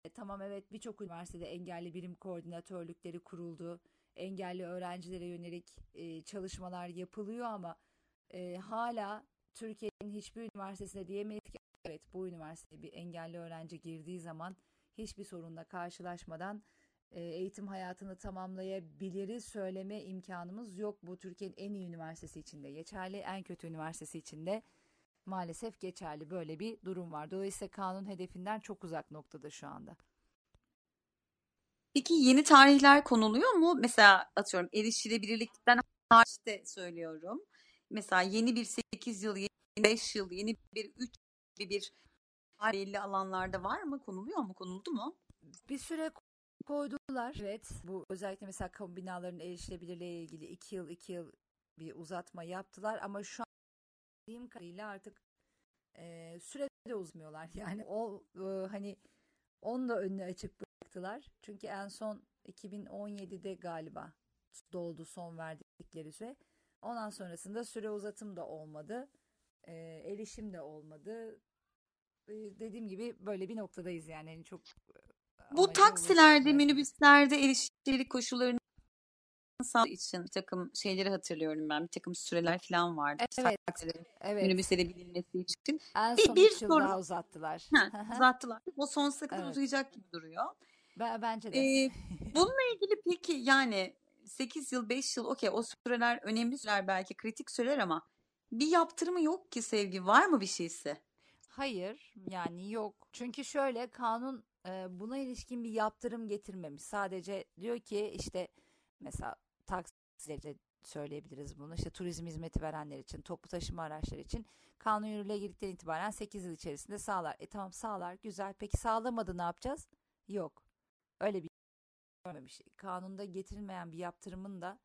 e, 0.05 0.09
tamam 0.09 0.41
evet 0.41 0.71
birçok 0.71 1.01
üniversitede 1.01 1.45
engelli 1.45 1.93
birim 1.93 2.15
koordinatörlükleri 2.15 3.19
kuruldu. 3.19 3.81
Engelli 4.15 4.65
öğrencilere 4.65 5.25
yönelik 5.25 5.75
e, 5.93 6.21
çalışmalar 6.21 6.87
yapılıyor 6.87 7.45
ama 7.45 7.75
e, 8.29 8.55
hala 8.55 9.25
Türkiye'nin 9.53 9.94
hiçbir 10.09 10.41
üniversitesinde 10.41 11.07
diyemeyiz 11.07 11.43
ki 11.43 11.59
evet 11.85 12.01
bu 12.13 12.27
üniversiteye 12.27 12.81
bir 12.81 12.93
engelli 12.93 13.37
öğrenci 13.37 13.81
girdiği 13.81 14.19
zaman 14.19 14.55
hiçbir 14.97 15.23
sorunla 15.23 15.63
karşılaşmadan 15.63 16.63
e, 17.11 17.21
eğitim 17.21 17.67
hayatını 17.67 18.15
tamamlayabiliriz 18.15 19.45
söyleme 19.45 20.03
imkanımız 20.03 20.77
yok. 20.77 20.97
Bu 21.03 21.17
Türkiye'nin 21.17 21.55
en 21.57 21.73
iyi 21.73 21.87
üniversitesi 21.87 22.39
içinde 22.39 22.71
geçerli, 22.71 23.17
en 23.17 23.43
kötü 23.43 23.67
üniversitesi 23.67 24.17
içinde 24.17 24.63
maalesef 25.25 25.79
geçerli. 25.79 26.29
Böyle 26.29 26.59
bir 26.59 26.81
durum 26.85 27.11
var. 27.11 27.31
Dolayısıyla 27.31 27.71
kanun 27.71 28.09
hedefinden 28.09 28.59
çok 28.59 28.83
uzak 28.83 29.11
noktada 29.11 29.49
şu 29.49 29.67
anda. 29.67 29.97
Peki 31.93 32.13
yeni 32.13 32.43
tarihler 32.43 33.03
konuluyor 33.03 33.51
mu? 33.51 33.75
Mesela 33.75 34.31
atıyorum 34.35 34.69
erişilebilirlikten 34.73 35.79
hariç 36.09 36.37
de 36.45 36.63
söylüyorum. 36.65 37.41
Mesela 37.89 38.21
yeni 38.21 38.55
bir 38.55 38.65
8 38.93 39.23
yıl, 39.23 39.37
5 39.77 40.15
yıl, 40.15 40.31
yeni 40.31 40.57
bir 40.73 40.91
3 40.97 41.15
gibi 41.55 41.69
bir 41.69 41.93
belli 42.73 42.99
alanlarda 42.99 43.63
var 43.63 43.83
mı? 43.83 43.99
Konuluyor 43.99 44.39
mu? 44.39 44.53
Konuldu 44.53 44.91
mu? 44.91 45.17
Bir 45.69 45.77
süre 45.77 46.11
koydular. 46.65 47.35
Evet. 47.41 47.71
Bu 47.83 48.05
özellikle 48.09 48.45
mesela 48.45 48.71
kamu 48.71 48.95
binalarının 48.95 49.39
erişilebilirliğe 49.39 50.21
ilgili 50.21 50.45
2 50.45 50.75
yıl 50.75 50.89
2 50.89 51.13
yıl 51.13 51.31
bir 51.79 51.95
uzatma 51.95 52.43
yaptılar 52.43 52.99
ama 53.01 53.23
şu 53.23 53.43
an 53.43 53.47
bildiğim 54.27 54.49
kadarıyla 54.49 54.87
artık 54.87 55.21
e, 55.97 56.37
sürede 56.39 56.95
uzmuyorlar. 56.95 57.49
Yani 57.55 57.85
o 57.85 58.23
e, 58.35 58.67
hani 58.67 58.97
onu 59.61 59.89
da 59.89 60.01
önüne 60.01 60.25
açık 60.25 60.61
bıraktılar. 60.61 61.27
Çünkü 61.41 61.67
en 61.67 61.87
son 61.87 62.23
2017'de 62.47 63.53
galiba 63.53 64.13
doldu 64.73 65.05
son 65.05 65.37
verdikleri 65.37 66.11
süre. 66.11 66.35
Ondan 66.81 67.09
sonrasında 67.09 67.63
süre 67.63 67.89
uzatım 67.89 68.35
da 68.35 68.47
olmadı. 68.47 69.09
E, 69.67 69.73
erişim 70.05 70.53
de 70.53 70.61
olmadı. 70.61 71.39
E, 72.27 72.33
dediğim 72.33 72.87
gibi 72.87 73.15
böyle 73.19 73.49
bir 73.49 73.55
noktadayız 73.55 74.07
yani. 74.07 74.29
yani 74.29 74.43
çok 74.43 74.61
bu 75.51 75.73
taksilerde, 75.73 76.53
minibüslerde 76.53 77.35
erişilebilirlik 77.37 78.09
koşullarını 78.09 78.59
sağlamak 79.63 79.91
için 79.91 80.23
bir 80.23 80.29
takım 80.29 80.71
şeyleri 80.75 81.09
hatırlıyorum 81.09 81.69
ben. 81.69 81.83
Bir 81.83 81.87
takım 81.87 82.15
süreler 82.15 82.59
falan 82.69 82.97
vardı. 82.97 83.23
Evet. 83.37 83.57
evet. 84.21 84.43
Minibüslere 84.43 84.89
bilinmesi 84.89 85.39
için. 85.39 85.81
En 85.95 86.17
bir, 86.17 86.35
bir 86.35 86.61
yıl 86.61 86.69
daha 86.69 86.99
uzattılar. 86.99 87.67
Ha, 87.75 88.07
uzattılar. 88.13 88.61
O 88.77 88.85
sonsuza 88.85 89.27
kadar 89.27 89.43
evet. 89.43 89.51
uzayacak 89.51 89.93
gibi 89.93 90.11
duruyor. 90.11 90.45
Ben, 90.99 91.21
bence 91.21 91.53
de. 91.53 91.59
Ee, 91.59 91.91
bununla 92.35 92.73
ilgili 92.75 93.01
peki 93.05 93.33
yani 93.33 93.93
8 94.25 94.71
yıl 94.71 94.89
5 94.89 95.17
yıl 95.17 95.25
okey 95.25 95.49
o 95.53 95.63
süreler 95.63 96.19
önemli 96.23 96.57
süreler 96.57 96.87
belki 96.87 97.13
kritik 97.13 97.51
süreler 97.51 97.77
ama 97.77 98.01
bir 98.59 98.67
yaptırımı 98.67 99.21
yok 99.21 99.51
ki 99.51 99.61
sevgi 99.61 100.05
var 100.05 100.25
mı 100.25 100.41
bir 100.41 100.45
şeysi? 100.45 100.97
Hayır 101.49 102.13
yani 102.29 102.71
yok. 102.71 103.07
Çünkü 103.11 103.45
şöyle 103.45 103.87
kanun 103.87 104.43
buna 104.89 105.17
ilişkin 105.17 105.63
bir 105.63 105.69
yaptırım 105.69 106.27
getirmemiş. 106.27 106.83
Sadece 106.83 107.45
diyor 107.59 107.79
ki 107.79 108.13
işte 108.15 108.47
mesela 108.99 109.35
taksileri 109.65 110.59
söyleyebiliriz 110.83 111.59
bunu. 111.59 111.75
İşte 111.75 111.89
turizm 111.89 112.25
hizmeti 112.27 112.61
verenler 112.61 112.99
için, 112.99 113.21
toplu 113.21 113.49
taşıma 113.49 113.83
araçları 113.83 114.21
için 114.21 114.45
kanun 114.77 115.07
yürürlüğe 115.07 115.37
girdikten 115.37 115.67
itibaren 115.67 116.11
8 116.11 116.45
yıl 116.45 116.51
içerisinde 116.51 116.97
sağlar. 116.97 117.35
E 117.39 117.47
tamam 117.47 117.73
sağlar 117.73 118.13
güzel. 118.13 118.53
Peki 118.53 118.77
sağlamadı 118.77 119.37
ne 119.37 119.41
yapacağız? 119.41 119.87
Yok. 120.27 120.63
Öyle 121.19 121.43
bir 121.43 121.49
görmemiş. 122.25 122.61
Kanunda 122.75 123.25
getirilmeyen 123.25 123.91
bir 123.91 123.97
yaptırımın 123.97 124.61
da 124.61 124.79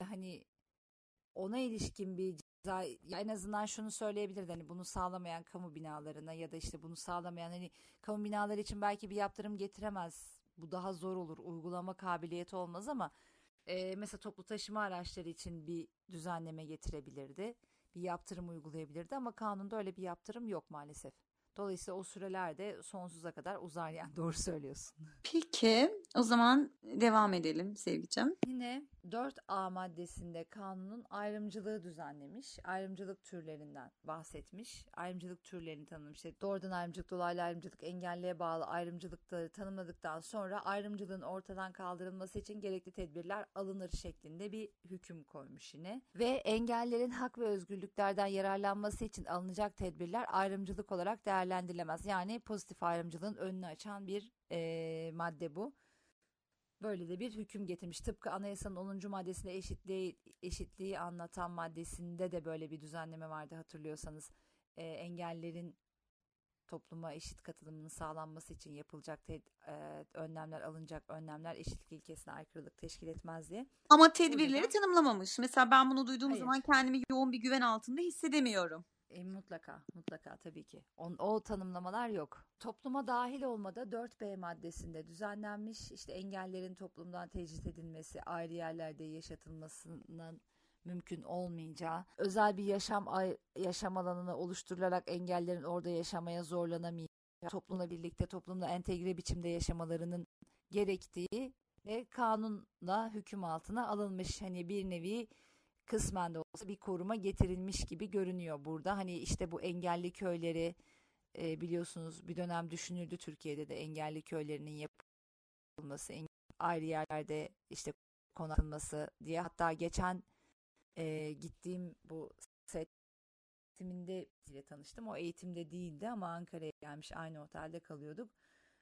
e, 0.00 0.04
hani 0.04 0.44
ona 1.36 1.58
ilişkin 1.58 2.18
bir 2.18 2.36
ceza 2.66 2.84
en 3.10 3.28
azından 3.28 3.66
şunu 3.66 3.90
söyleyebilirdi 3.90 4.52
hani 4.52 4.68
bunu 4.68 4.84
sağlamayan 4.84 5.42
kamu 5.42 5.74
binalarına 5.74 6.32
ya 6.32 6.52
da 6.52 6.56
işte 6.56 6.82
bunu 6.82 6.96
sağlamayan 6.96 7.50
hani 7.50 7.70
kamu 8.00 8.24
binaları 8.24 8.60
için 8.60 8.80
belki 8.80 9.10
bir 9.10 9.16
yaptırım 9.16 9.56
getiremez. 9.56 10.40
Bu 10.58 10.70
daha 10.70 10.92
zor 10.92 11.16
olur. 11.16 11.38
Uygulama 11.38 11.94
kabiliyeti 11.94 12.56
olmaz 12.56 12.88
ama 12.88 13.10
e, 13.66 13.96
mesela 13.96 14.20
toplu 14.20 14.44
taşıma 14.44 14.80
araçları 14.80 15.28
için 15.28 15.66
bir 15.66 15.88
düzenleme 16.12 16.64
getirebilirdi. 16.64 17.54
Bir 17.94 18.00
yaptırım 18.00 18.48
uygulayabilirdi 18.48 19.16
ama 19.16 19.32
kanunda 19.32 19.76
öyle 19.76 19.96
bir 19.96 20.02
yaptırım 20.02 20.48
yok 20.48 20.70
maalesef. 20.70 21.14
Dolayısıyla 21.56 21.98
o 21.98 22.02
süreler 22.02 22.58
de 22.58 22.82
sonsuza 22.82 23.32
kadar 23.32 23.56
uzar 23.56 23.90
yani 23.90 24.16
doğru 24.16 24.32
söylüyorsun. 24.32 24.96
Peki 25.22 25.90
o 26.16 26.22
zaman 26.22 26.70
devam 26.82 27.34
edelim 27.34 27.76
Sevgicem. 27.76 28.34
Yine 28.46 28.82
4A 29.10 29.72
maddesinde 29.72 30.44
kanunun 30.44 31.04
ayrımcılığı 31.10 31.82
düzenlemiş. 31.82 32.58
Ayrımcılık 32.64 33.24
türlerinden 33.24 33.90
bahsetmiş. 34.04 34.86
Ayrımcılık 34.92 35.42
türlerini 35.42 35.86
tanımlamış. 35.86 36.18
İşte 36.18 36.40
doğrudan 36.40 36.70
ayrımcılık, 36.70 37.10
dolaylı 37.10 37.42
ayrımcılık, 37.42 37.82
engelliğe 37.82 38.38
bağlı 38.38 38.64
ayrımcılıkları 38.64 39.48
tanımladıktan 39.48 40.20
sonra 40.20 40.64
ayrımcılığın 40.64 41.22
ortadan 41.22 41.72
kaldırılması 41.72 42.38
için 42.38 42.60
gerekli 42.60 42.92
tedbirler 42.92 43.44
alınır 43.54 43.90
şeklinde 43.90 44.52
bir 44.52 44.68
hüküm 44.84 45.24
koymuş 45.24 45.74
yine. 45.74 46.02
Ve 46.14 46.28
engellerin 46.28 47.10
hak 47.10 47.38
ve 47.38 47.44
özgürlüklerden 47.44 48.26
yararlanması 48.26 49.04
için 49.04 49.24
alınacak 49.24 49.76
tedbirler 49.76 50.26
ayrımcılık 50.28 50.92
olarak 50.92 51.26
değerlendirilemez. 51.26 52.06
Yani 52.06 52.40
pozitif 52.40 52.82
ayrımcılığın 52.82 53.34
önünü 53.34 53.66
açan 53.66 54.06
bir 54.06 54.32
e, 54.50 55.10
madde 55.14 55.54
bu. 55.54 55.72
Böyle 56.82 57.08
de 57.08 57.20
bir 57.20 57.34
hüküm 57.36 57.66
getirmiş. 57.66 58.00
Tıpkı 58.00 58.30
anayasanın 58.30 58.76
10. 58.76 59.08
maddesinde 59.08 59.56
eşitliği, 59.56 60.18
eşitliği 60.42 60.98
anlatan 60.98 61.50
maddesinde 61.50 62.32
de 62.32 62.44
böyle 62.44 62.70
bir 62.70 62.80
düzenleme 62.80 63.28
vardı 63.28 63.54
hatırlıyorsanız. 63.54 64.30
E, 64.76 64.84
engellerin 64.84 65.76
topluma 66.66 67.12
eşit 67.12 67.42
katılımının 67.42 67.88
sağlanması 67.88 68.54
için 68.54 68.74
yapılacak 68.74 69.26
te- 69.26 69.42
e, 69.68 70.04
önlemler 70.14 70.60
alınacak 70.60 71.04
önlemler 71.08 71.56
eşitlik 71.56 71.92
ilkesine 71.92 72.34
aykırılık 72.34 72.76
teşkil 72.76 73.06
etmez 73.06 73.50
diye. 73.50 73.66
Ama 73.90 74.12
tedbirleri 74.12 74.62
Burada, 74.62 74.68
tanımlamamış. 74.68 75.38
Mesela 75.38 75.70
ben 75.70 75.90
bunu 75.90 76.06
duyduğum 76.06 76.30
hayır. 76.30 76.40
zaman 76.40 76.60
kendimi 76.60 77.02
yoğun 77.10 77.32
bir 77.32 77.38
güven 77.38 77.60
altında 77.60 78.00
hissedemiyorum. 78.00 78.84
E, 79.10 79.24
mutlaka, 79.24 79.82
mutlaka 79.94 80.36
tabii 80.36 80.64
ki. 80.64 80.84
O, 80.96 81.06
o 81.18 81.40
tanımlamalar 81.40 82.08
yok. 82.08 82.46
Topluma 82.58 83.06
dahil 83.06 83.42
olmada 83.42 83.82
4B 83.82 84.36
maddesinde 84.36 85.06
düzenlenmiş 85.06 85.92
işte 85.92 86.12
engellerin 86.12 86.74
toplumdan 86.74 87.28
tecrit 87.28 87.66
edilmesi, 87.66 88.22
ayrı 88.22 88.52
yerlerde 88.52 89.04
yaşatılmasının 89.04 90.40
mümkün 90.84 91.22
olmayacağı, 91.22 92.04
özel 92.16 92.56
bir 92.56 92.64
yaşam 92.64 93.06
yaşam 93.56 93.96
alanını 93.96 94.36
oluşturularak 94.36 95.04
engellerin 95.06 95.62
orada 95.62 95.88
yaşamaya 95.88 96.42
zorlanamayacağı, 96.42 97.50
toplumla 97.50 97.90
birlikte 97.90 98.26
toplumla 98.26 98.68
entegre 98.68 99.16
biçimde 99.16 99.48
yaşamalarının 99.48 100.26
gerektiği 100.70 101.54
ve 101.86 102.04
kanunla 102.04 103.10
hüküm 103.14 103.44
altına 103.44 103.88
alınmış 103.88 104.42
hani 104.42 104.68
bir 104.68 104.90
nevi 104.90 105.28
kısmen 105.86 106.34
de 106.34 106.38
olsa 106.38 106.68
bir 106.68 106.76
koruma 106.76 107.16
getirilmiş 107.16 107.84
gibi 107.84 108.10
görünüyor 108.10 108.64
burada. 108.64 108.96
Hani 108.96 109.18
işte 109.18 109.50
bu 109.50 109.62
engelli 109.62 110.12
köyleri 110.12 110.74
e, 111.38 111.60
biliyorsunuz 111.60 112.28
bir 112.28 112.36
dönem 112.36 112.70
düşünüldü 112.70 113.16
Türkiye'de 113.16 113.68
de 113.68 113.76
engelli 113.76 114.22
köylerinin 114.22 114.86
yapılması, 115.78 116.12
ayrı 116.58 116.84
yerlerde 116.84 117.48
işte 117.70 117.92
konaklanması 118.34 119.10
diye. 119.24 119.40
Hatta 119.40 119.72
geçen 119.72 120.22
e, 120.96 121.32
gittiğim 121.32 121.94
bu 122.04 122.30
eğitiminde 123.80 124.26
ile 124.46 124.62
tanıştım. 124.62 125.08
O 125.08 125.16
eğitimde 125.16 125.70
değildi 125.70 126.08
ama 126.08 126.28
Ankara'ya 126.28 126.72
gelmiş 126.80 127.12
aynı 127.12 127.42
otelde 127.42 127.80
kalıyorduk. 127.80 128.30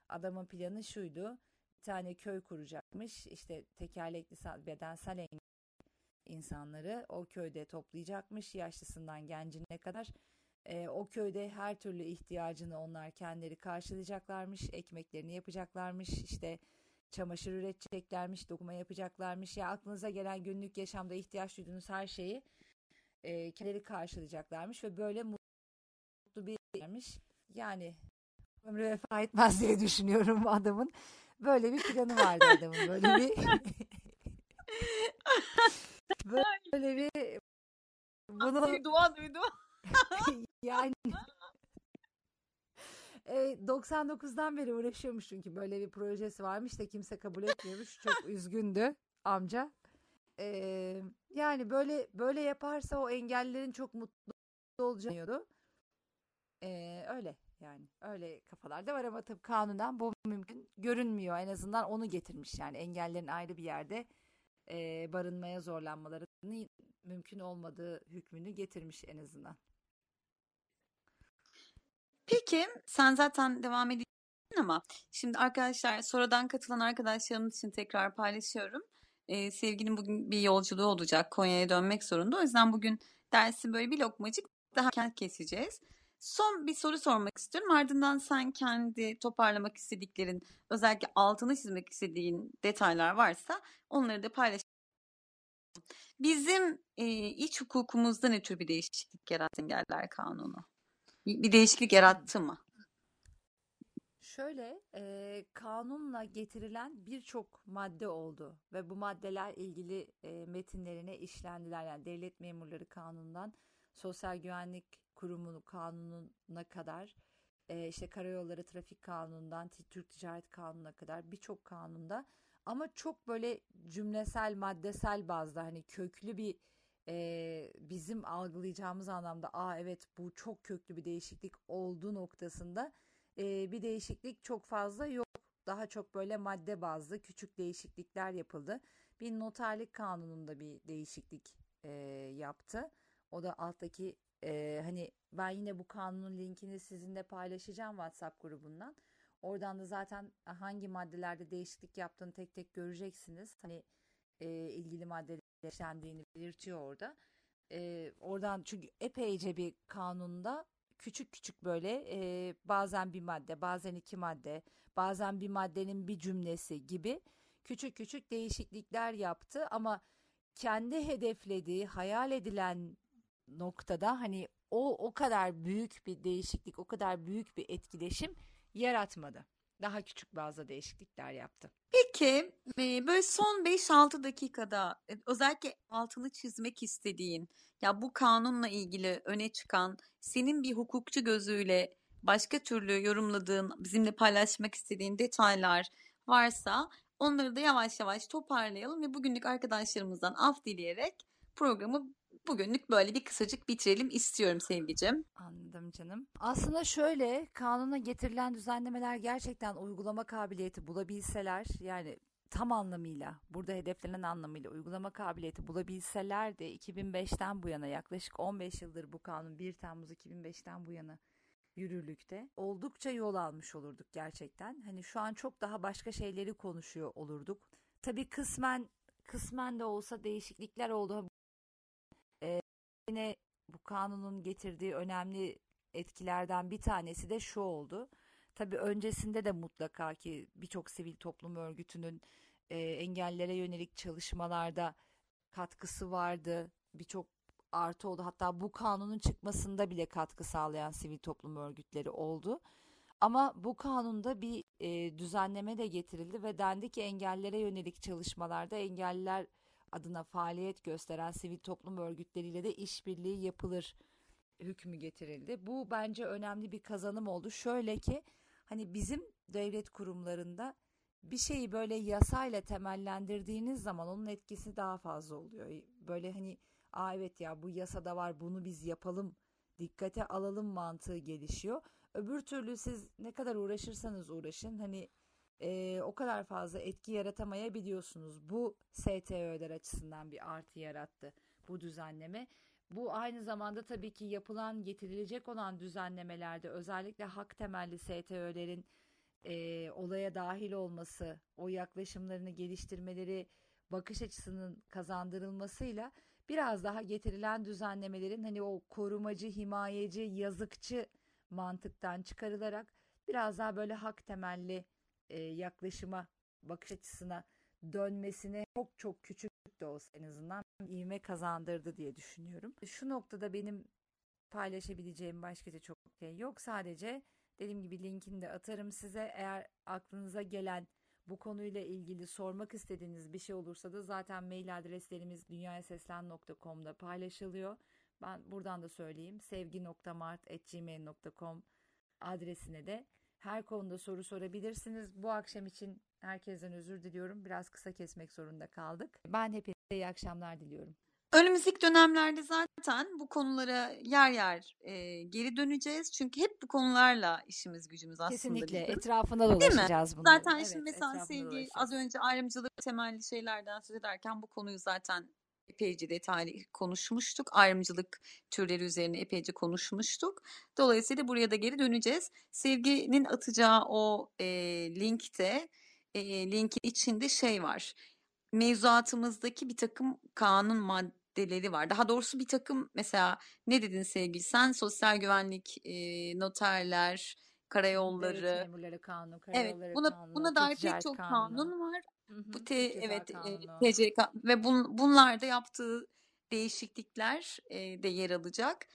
Adamın 0.08 0.46
planı 0.46 0.84
şuydu. 0.84 1.38
Bir 1.78 1.82
tane 1.82 2.14
köy 2.14 2.40
kuracakmış. 2.40 3.26
İşte 3.26 3.64
tekerlekli 3.64 4.36
bedensel 4.66 5.18
engelli 5.18 5.53
insanları 6.26 7.06
o 7.08 7.24
köyde 7.24 7.64
toplayacakmış 7.64 8.54
yaşlısından 8.54 9.26
gencine 9.26 9.78
kadar. 9.78 10.08
E, 10.66 10.88
o 10.88 11.08
köyde 11.08 11.48
her 11.50 11.74
türlü 11.74 12.02
ihtiyacını 12.02 12.78
onlar 12.80 13.10
kendileri 13.10 13.56
karşılayacaklarmış, 13.56 14.62
ekmeklerini 14.72 15.34
yapacaklarmış, 15.34 16.08
işte 16.08 16.58
çamaşır 17.10 17.52
üreteceklermiş, 17.52 18.48
dokuma 18.48 18.72
yapacaklarmış. 18.72 19.56
Ya 19.56 19.68
aklınıza 19.68 20.10
gelen 20.10 20.42
günlük 20.42 20.76
yaşamda 20.76 21.14
ihtiyaç 21.14 21.56
duyduğunuz 21.56 21.88
her 21.88 22.06
şeyi 22.06 22.42
e, 23.22 23.50
kendileri 23.52 23.82
karşılayacaklarmış 23.82 24.84
ve 24.84 24.96
böyle 24.96 25.22
mutlu 25.22 26.46
bir. 26.46 26.58
Yani 27.54 27.94
ömrü 28.64 28.82
vefa 28.82 29.22
etmez 29.22 29.60
diye 29.60 29.80
düşünüyorum 29.80 30.46
adamın. 30.46 30.92
Böyle 31.40 31.72
bir 31.72 31.82
planı 31.82 32.16
vardı 32.16 32.44
adamın. 32.58 32.88
Böyle 32.88 33.16
bir 33.16 33.32
Böyle 36.72 36.96
bir 36.96 37.40
bunu 38.30 38.84
dua 38.84 39.16
duydu. 39.16 39.38
yani 40.62 40.94
e, 43.26 43.34
99'dan 43.66 44.56
beri 44.56 44.74
uğraşıyormuş 44.74 45.28
çünkü 45.28 45.56
böyle 45.56 45.80
bir 45.80 45.90
projesi 45.90 46.42
varmış 46.42 46.78
da 46.78 46.86
kimse 46.86 47.16
kabul 47.16 47.42
etmiyormuş. 47.42 48.00
Çok 48.02 48.24
üzgündü 48.28 48.94
amca. 49.24 49.72
E, 50.38 51.02
yani 51.34 51.70
böyle 51.70 52.08
böyle 52.14 52.40
yaparsa 52.40 52.98
o 52.98 53.10
engellerin 53.10 53.72
çok 53.72 53.94
mutlu 53.94 54.32
olacağını 54.78 55.46
e, 56.62 57.04
öyle 57.08 57.36
Yani 57.60 57.88
öyle 58.00 58.40
kafalarda 58.40 58.94
var 58.94 59.04
ama 59.04 59.22
tabii 59.22 59.40
kanunen 59.40 60.00
bu 60.00 60.12
mümkün 60.26 60.68
görünmüyor. 60.78 61.38
En 61.38 61.48
azından 61.48 61.90
onu 61.90 62.08
getirmiş 62.08 62.58
yani 62.58 62.76
engellerin 62.76 63.26
ayrı 63.26 63.56
bir 63.56 63.62
yerde 63.62 64.06
e, 64.70 65.08
barınmaya 65.12 65.60
zorlanmalarının 65.60 66.68
mümkün 67.04 67.38
olmadığı 67.38 68.00
hükmünü 68.10 68.50
getirmiş 68.50 69.04
en 69.06 69.18
azından. 69.18 69.56
Peki 72.26 72.66
sen 72.86 73.14
zaten 73.14 73.62
devam 73.62 73.90
ediyorsun 73.90 74.04
ama 74.58 74.82
şimdi 75.10 75.38
arkadaşlar 75.38 76.02
sonradan 76.02 76.48
katılan 76.48 76.80
arkadaşlarımız 76.80 77.56
için 77.56 77.70
tekrar 77.70 78.14
paylaşıyorum. 78.14 78.82
Ee, 79.28 79.50
sevginin 79.50 79.96
bugün 79.96 80.30
bir 80.30 80.40
yolculuğu 80.40 80.86
olacak. 80.86 81.30
Konya'ya 81.30 81.68
dönmek 81.68 82.04
zorunda. 82.04 82.36
O 82.38 82.42
yüzden 82.42 82.72
bugün 82.72 82.98
dersi 83.32 83.72
böyle 83.72 83.90
bir 83.90 83.98
lokmacık 83.98 84.46
daha 84.76 85.14
keseceğiz. 85.14 85.80
Son 86.18 86.66
bir 86.66 86.74
soru 86.74 86.98
sormak 86.98 87.38
istiyorum. 87.38 87.70
Ardından 87.70 88.18
sen 88.18 88.50
kendi 88.50 89.18
toparlamak 89.18 89.76
istediklerin, 89.76 90.42
özellikle 90.70 91.08
altını 91.14 91.56
çizmek 91.56 91.88
istediğin 91.88 92.52
detaylar 92.64 93.14
varsa 93.14 93.62
onları 93.90 94.22
da 94.22 94.32
paylaş. 94.32 94.60
Bizim 96.20 96.78
e, 96.96 97.06
iç 97.28 97.60
hukukumuzda 97.60 98.28
ne 98.28 98.42
tür 98.42 98.58
bir 98.58 98.68
değişiklik 98.68 99.30
yarattı 99.30 99.62
engeller 99.62 100.08
kanunu? 100.10 100.64
Bir 101.26 101.52
değişiklik 101.52 101.92
yarattı 101.92 102.40
mı? 102.40 102.58
Şöyle 104.20 104.82
e, 104.94 105.44
kanunla 105.54 106.24
getirilen 106.24 107.06
birçok 107.06 107.66
madde 107.66 108.08
oldu 108.08 108.58
ve 108.72 108.90
bu 108.90 108.96
maddeler 108.96 109.54
ilgili 109.54 110.12
e, 110.22 110.46
metinlerine 110.46 111.18
işlendiler. 111.18 111.86
Yani 111.86 112.04
devlet 112.04 112.40
memurları 112.40 112.88
kanunundan 112.88 113.54
sosyal 113.94 114.36
güvenlik 114.36 115.03
kurumu 115.14 115.64
kanununa 115.64 116.64
kadar 116.68 117.16
e, 117.68 117.88
işte 117.88 118.08
karayolları 118.08 118.64
trafik 118.64 119.02
kanunundan 119.02 119.68
Türk 119.68 120.10
Ticaret 120.10 120.50
Kanunu'na 120.50 120.92
kadar 120.92 121.32
birçok 121.32 121.64
kanunda 121.64 122.26
ama 122.66 122.88
çok 122.94 123.28
böyle 123.28 123.60
cümlesel 123.88 124.56
maddesel 124.56 125.28
bazda 125.28 125.62
hani 125.62 125.82
köklü 125.82 126.36
bir 126.36 126.56
e, 127.08 127.72
bizim 127.78 128.24
algılayacağımız 128.24 129.08
anlamda 129.08 129.50
aa 129.52 129.78
evet 129.78 130.08
bu 130.18 130.34
çok 130.34 130.64
köklü 130.64 130.96
bir 130.96 131.04
değişiklik 131.04 131.52
olduğu 131.68 132.14
noktasında 132.14 132.92
e, 133.38 133.72
bir 133.72 133.82
değişiklik 133.82 134.44
çok 134.44 134.66
fazla 134.66 135.06
yok. 135.06 135.26
Daha 135.66 135.86
çok 135.86 136.14
böyle 136.14 136.36
madde 136.36 136.80
bazlı 136.80 137.18
küçük 137.18 137.58
değişiklikler 137.58 138.30
yapıldı. 138.30 138.80
Bir 139.20 139.38
noterlik 139.38 139.92
kanununda 139.92 140.60
bir 140.60 140.80
değişiklik 140.86 141.58
e, 141.82 141.90
yaptı. 142.36 142.90
O 143.30 143.42
da 143.42 143.58
alttaki 143.58 144.16
e, 144.44 144.80
hani 144.84 145.10
ben 145.32 145.50
yine 145.50 145.78
bu 145.78 145.88
kanunun 145.88 146.38
linkini 146.38 146.80
sizinle 146.80 147.22
paylaşacağım 147.22 147.96
WhatsApp 147.96 148.40
grubundan. 148.40 148.96
Oradan 149.42 149.78
da 149.78 149.86
zaten 149.86 150.32
hangi 150.44 150.88
maddelerde 150.88 151.50
değişiklik 151.50 151.98
yaptığını 151.98 152.32
tek 152.32 152.54
tek 152.54 152.72
göreceksiniz. 152.72 153.58
Hani 153.62 153.82
e, 154.40 154.48
ilgili 154.70 155.04
maddeler 155.04 155.40
işlendiğini 155.62 156.26
belirtiyor 156.34 156.80
orada. 156.80 157.16
E, 157.72 158.12
oradan 158.20 158.62
çünkü 158.62 158.90
epeyce 159.00 159.56
bir 159.56 159.74
kanunda 159.88 160.64
küçük 160.98 161.32
küçük 161.32 161.64
böyle 161.64 162.04
e, 162.10 162.54
bazen 162.64 163.12
bir 163.12 163.20
madde, 163.20 163.60
bazen 163.60 163.94
iki 163.94 164.16
madde, 164.16 164.62
bazen 164.96 165.40
bir 165.40 165.48
maddenin 165.48 166.08
bir 166.08 166.18
cümlesi 166.18 166.86
gibi 166.86 167.20
küçük 167.64 167.96
küçük 167.96 168.30
değişiklikler 168.30 169.12
yaptı 169.12 169.66
ama 169.70 170.00
kendi 170.54 171.06
hedeflediği, 171.06 171.86
hayal 171.86 172.32
edilen 172.32 172.96
noktada 173.48 174.20
hani 174.20 174.48
o 174.70 175.06
o 175.06 175.14
kadar 175.14 175.64
büyük 175.64 176.06
bir 176.06 176.24
değişiklik, 176.24 176.78
o 176.78 176.84
kadar 176.84 177.26
büyük 177.26 177.56
bir 177.56 177.66
etkileşim 177.68 178.36
yaratmadı. 178.74 179.46
Daha 179.82 180.02
küçük 180.02 180.34
bazı 180.36 180.68
değişiklikler 180.68 181.32
yaptı. 181.32 181.70
Peki 181.92 182.52
böyle 182.78 183.22
son 183.22 183.64
5-6 183.64 184.24
dakikada 184.24 185.02
özellikle 185.26 185.74
altını 185.90 186.30
çizmek 186.30 186.82
istediğin 186.82 187.48
ya 187.82 188.02
bu 188.02 188.12
kanunla 188.12 188.68
ilgili 188.68 189.22
öne 189.24 189.48
çıkan 189.48 189.96
senin 190.20 190.62
bir 190.62 190.72
hukukçu 190.72 191.24
gözüyle 191.24 191.94
başka 192.22 192.58
türlü 192.58 193.06
yorumladığın 193.06 193.72
bizimle 193.78 194.12
paylaşmak 194.12 194.74
istediğin 194.74 195.18
detaylar 195.18 195.86
varsa 196.26 196.88
onları 197.18 197.56
da 197.56 197.60
yavaş 197.60 198.00
yavaş 198.00 198.26
toparlayalım 198.26 199.02
ve 199.02 199.14
bugünlük 199.14 199.46
arkadaşlarımızdan 199.46 200.34
af 200.34 200.64
dileyerek 200.64 201.14
programı 201.56 202.14
bugünlük 202.48 202.90
böyle 202.90 203.14
bir 203.14 203.24
kısacık 203.24 203.68
bitirelim 203.68 204.08
istiyorum 204.12 204.60
sevgicim. 204.60 205.24
Anladım 205.36 205.90
canım. 205.90 206.26
Aslında 206.40 206.84
şöyle 206.84 207.48
kanuna 207.52 207.96
getirilen 207.98 208.54
düzenlemeler 208.54 209.16
gerçekten 209.16 209.74
uygulama 209.74 210.24
kabiliyeti 210.24 210.86
bulabilseler 210.86 211.66
yani 211.80 212.18
tam 212.50 212.72
anlamıyla 212.72 213.40
burada 213.50 213.72
hedeflenen 213.72 214.22
anlamıyla 214.22 214.70
uygulama 214.70 215.10
kabiliyeti 215.10 215.66
bulabilseler 215.66 216.58
de 216.58 216.74
2005'ten 216.74 217.62
bu 217.62 217.68
yana 217.68 217.86
yaklaşık 217.86 218.40
15 218.40 218.82
yıldır 218.82 219.12
bu 219.12 219.18
kanun 219.18 219.58
1 219.58 219.72
Temmuz 219.72 220.10
2005'ten 220.10 220.86
bu 220.86 220.92
yana 220.92 221.18
yürürlükte 221.76 222.48
oldukça 222.56 223.10
yol 223.10 223.34
almış 223.34 223.74
olurduk 223.74 224.12
gerçekten. 224.12 224.82
Hani 224.84 225.04
şu 225.04 225.20
an 225.20 225.34
çok 225.34 225.60
daha 225.60 225.82
başka 225.82 226.12
şeyleri 226.12 226.54
konuşuyor 226.54 227.12
olurduk. 227.14 227.68
Tabii 228.02 228.28
kısmen 228.28 228.88
kısmen 229.26 229.78
de 229.78 229.84
olsa 229.84 230.24
değişiklikler 230.24 230.90
oldu. 230.90 231.28
Yine 233.08 233.36
bu 233.68 233.78
kanunun 233.78 234.42
getirdiği 234.42 234.94
önemli 234.94 235.58
etkilerden 235.94 236.70
bir 236.70 236.78
tanesi 236.78 237.30
de 237.30 237.40
şu 237.40 237.60
oldu. 237.60 238.08
Tabii 238.54 238.76
öncesinde 238.76 239.44
de 239.44 239.52
mutlaka 239.52 240.14
ki 240.14 240.46
birçok 240.56 240.90
sivil 240.90 241.16
toplum 241.16 241.56
örgütünün 241.56 242.20
e, 242.70 242.78
engellere 242.78 243.54
yönelik 243.54 243.96
çalışmalarda 243.96 244.94
katkısı 245.50 246.10
vardı. 246.10 246.72
Birçok 246.94 247.26
artı 247.72 248.08
oldu. 248.08 248.24
Hatta 248.24 248.60
bu 248.60 248.72
kanunun 248.72 249.18
çıkmasında 249.18 249.90
bile 249.90 250.06
katkı 250.06 250.44
sağlayan 250.44 250.90
sivil 250.90 251.18
toplum 251.18 251.56
örgütleri 251.56 252.10
oldu. 252.10 252.60
Ama 253.20 253.52
bu 253.56 253.76
kanunda 253.76 254.40
bir 254.40 254.64
e, 254.80 255.18
düzenleme 255.18 255.78
de 255.78 255.86
getirildi 255.86 256.42
ve 256.42 256.58
dendi 256.58 256.88
ki 256.90 257.02
engellere 257.02 257.58
yönelik 257.58 258.02
çalışmalarda 258.02 258.76
engelliler 258.76 259.46
adına 259.94 260.22
faaliyet 260.22 260.84
gösteren 260.84 261.30
sivil 261.30 261.58
toplum 261.58 261.98
örgütleriyle 261.98 262.64
de 262.64 262.74
işbirliği 262.74 263.44
yapılır 263.44 263.96
hükmü 264.60 264.96
getirildi. 264.96 265.66
Bu 265.66 265.90
bence 265.90 266.24
önemli 266.24 266.72
bir 266.72 266.80
kazanım 266.80 267.28
oldu. 267.28 267.50
Şöyle 267.50 267.98
ki 267.98 268.22
hani 268.64 268.94
bizim 268.94 269.22
devlet 269.48 269.90
kurumlarında 269.90 270.74
bir 271.22 271.38
şeyi 271.38 271.72
böyle 271.72 271.94
yasayla 271.94 272.60
temellendirdiğiniz 272.60 273.82
zaman 273.82 274.08
onun 274.08 274.26
etkisi 274.26 274.76
daha 274.76 274.98
fazla 274.98 275.36
oluyor. 275.36 275.82
Böyle 276.00 276.32
hani 276.32 276.58
aa 276.92 277.14
evet 277.14 277.40
ya 277.40 277.62
bu 277.62 277.70
yasada 277.70 278.16
var 278.16 278.40
bunu 278.40 278.64
biz 278.64 278.84
yapalım 278.84 279.36
dikkate 279.78 280.24
alalım 280.24 280.66
mantığı 280.66 281.18
gelişiyor. 281.18 281.82
Öbür 282.14 282.40
türlü 282.40 282.76
siz 282.76 283.06
ne 283.18 283.32
kadar 283.32 283.56
uğraşırsanız 283.56 284.30
uğraşın 284.30 284.78
hani 284.78 285.08
e, 285.60 286.00
o 286.02 286.14
kadar 286.14 286.44
fazla 286.44 286.78
etki 286.78 287.12
yaratamayabiliyorsunuz. 287.12 288.50
Bu 288.50 288.76
STÖ'ler 288.90 289.70
açısından 289.70 290.32
bir 290.32 290.52
artı 290.54 290.78
yarattı 290.80 291.32
bu 291.68 291.80
düzenleme. 291.80 292.46
Bu 292.90 293.14
aynı 293.14 293.44
zamanda 293.44 293.82
tabii 293.82 294.12
ki 294.12 294.24
yapılan 294.24 294.82
getirilecek 294.82 295.48
olan 295.48 295.78
düzenlemelerde 295.78 296.68
özellikle 296.70 297.24
hak 297.24 297.58
temelli 297.58 297.98
STÖ'lerin 297.98 298.84
e, 299.44 299.90
olaya 299.90 300.34
dahil 300.34 300.72
olması, 300.72 301.40
o 301.56 301.68
yaklaşımlarını 301.68 302.50
geliştirmeleri, 302.50 303.46
bakış 303.90 304.22
açısının 304.22 304.82
kazandırılmasıyla 304.90 306.12
biraz 306.48 306.84
daha 306.84 307.02
getirilen 307.02 307.64
düzenlemelerin 307.64 308.44
hani 308.44 308.62
o 308.62 308.80
korumacı, 308.80 309.46
himayeci, 309.46 310.20
yazıkçı 310.20 311.06
mantıktan 311.50 312.22
çıkarılarak 312.22 312.94
biraz 313.28 313.58
daha 313.58 313.76
böyle 313.76 313.94
hak 313.94 314.26
temelli 314.26 314.84
e, 315.28 315.40
yaklaşıma, 315.40 316.26
bakış 316.62 316.92
açısına 316.92 317.44
dönmesine 317.92 318.66
çok 318.76 318.98
çok 318.98 319.22
küçük 319.22 319.50
de 319.80 319.86
olsa 319.86 320.18
en 320.18 320.22
azından 320.22 320.64
ivme 320.88 321.18
kazandırdı 321.18 321.96
diye 321.96 322.16
düşünüyorum. 322.16 322.74
Şu 322.86 323.08
noktada 323.08 323.52
benim 323.52 323.84
paylaşabileceğim 324.50 325.42
başka 325.42 325.80
çok 325.80 325.98
şey 326.20 326.36
yok. 326.36 326.60
Sadece 326.60 327.22
dediğim 327.58 327.82
gibi 327.82 328.02
linkini 328.02 328.42
de 328.42 328.50
atarım 328.50 328.92
size. 328.92 329.32
Eğer 329.36 329.66
aklınıza 329.86 330.42
gelen 330.42 330.86
bu 331.26 331.38
konuyla 331.38 331.80
ilgili 331.80 332.26
sormak 332.26 332.74
istediğiniz 332.74 333.32
bir 333.32 333.38
şey 333.38 333.54
olursa 333.54 333.92
da 333.92 334.02
zaten 334.02 334.44
mail 334.44 334.78
adreslerimiz 334.78 335.48
dünyayaseslen.com'da 335.48 336.94
paylaşılıyor. 336.94 337.76
Ben 338.22 338.50
buradan 338.50 338.82
da 338.82 338.88
söyleyeyim 338.88 339.40
sevgi.mart.gmail.com 339.40 341.62
adresine 342.20 342.86
de 342.86 343.06
her 343.44 343.62
konuda 343.62 343.98
soru 343.98 344.24
sorabilirsiniz. 344.24 345.22
Bu 345.22 345.30
akşam 345.30 345.66
için 345.66 346.02
herkesten 346.20 346.72
özür 346.72 347.02
diliyorum. 347.02 347.44
Biraz 347.44 347.68
kısa 347.68 347.92
kesmek 347.92 348.32
zorunda 348.32 348.66
kaldık. 348.66 349.18
Ben 349.26 349.52
hepinize 349.52 349.74
iyi 349.90 350.06
akşamlar 350.06 350.60
diliyorum. 350.60 350.94
Önümüzdeki 351.32 351.80
dönemlerde 351.80 352.42
zaten 352.42 353.06
bu 353.20 353.28
konulara 353.28 353.90
yer 354.02 354.30
yer 354.30 354.76
e, 354.80 355.22
geri 355.22 355.56
döneceğiz. 355.56 356.12
Çünkü 356.12 356.40
hep 356.40 356.62
bu 356.62 356.66
konularla 356.66 357.42
işimiz 357.46 357.88
gücümüz 357.88 358.20
aslında 358.20 358.30
Kesinlikle 358.30 358.82
bizim. 358.82 358.98
etrafında 358.98 359.48
dolaşacağız 359.48 360.16
bunların. 360.16 360.38
Zaten 360.38 360.56
Evet, 360.56 360.68
şimdi 360.72 360.84
mesela 360.84 361.26
sevgi 361.26 361.68
az 361.74 361.92
önce 361.92 362.18
ayrımcılık 362.18 362.76
temelli 362.84 363.22
şeylerden 363.22 363.80
söz 363.80 363.96
ederken 363.96 364.42
bu 364.42 364.46
konuyu 364.46 364.78
zaten 364.78 365.28
epeyce 365.68 366.10
detaylı 366.10 366.50
konuşmuştuk. 366.72 367.50
Ayrımcılık 367.52 368.20
türleri 368.50 368.84
üzerine 368.84 369.20
epeyce 369.20 369.52
konuşmuştuk. 369.52 370.42
Dolayısıyla 370.78 371.28
buraya 371.28 371.50
da 371.50 371.56
geri 371.56 371.78
döneceğiz. 371.78 372.30
Sevginin 372.52 373.24
atacağı 373.24 373.82
o 373.88 374.30
e, 374.38 374.46
linkte 374.94 375.68
e, 376.14 376.50
linkin 376.50 376.80
içinde 376.82 377.28
şey 377.28 377.62
var. 377.62 377.94
Mevzuatımızdaki 378.52 379.68
bir 379.68 379.76
takım 379.76 380.18
kanun 380.34 380.78
maddeleri 380.78 381.72
var. 381.72 381.90
Daha 381.90 382.08
doğrusu 382.08 382.38
bir 382.38 382.48
takım 382.48 382.90
mesela 382.94 383.38
ne 383.66 383.82
dedin 383.82 384.02
sevgili 384.02 384.42
sen? 384.42 384.72
Sosyal 384.72 385.16
güvenlik, 385.16 385.78
e, 385.84 385.94
noterler, 386.38 387.36
karayolları, 387.74 388.36
Devlet 388.36 388.54
memurları 388.66 389.00
kanunu, 389.00 389.40
Evet, 389.52 389.72
karayolları 389.72 389.94
buna 389.94 390.10
kanunu, 390.10 390.34
buna 390.34 390.56
dair 390.56 390.76
pek 390.76 391.00
çok 391.00 391.16
Kanunu. 391.16 391.56
kanun 391.56 391.80
var. 391.80 392.02
Hı 392.28 392.34
hı, 392.36 392.42
Bu 392.46 392.64
te, 392.64 392.74
evet 392.74 393.30
e, 393.30 393.32
Kanunu. 393.32 393.78
TCK 393.80 394.30
ve 394.44 394.64
bun, 394.64 394.98
bunlarda 394.98 395.46
yaptığı 395.46 396.06
değişiklikler 396.52 397.58
e, 397.70 398.02
de 398.02 398.08
yer 398.08 398.30
alacak. 398.30 398.86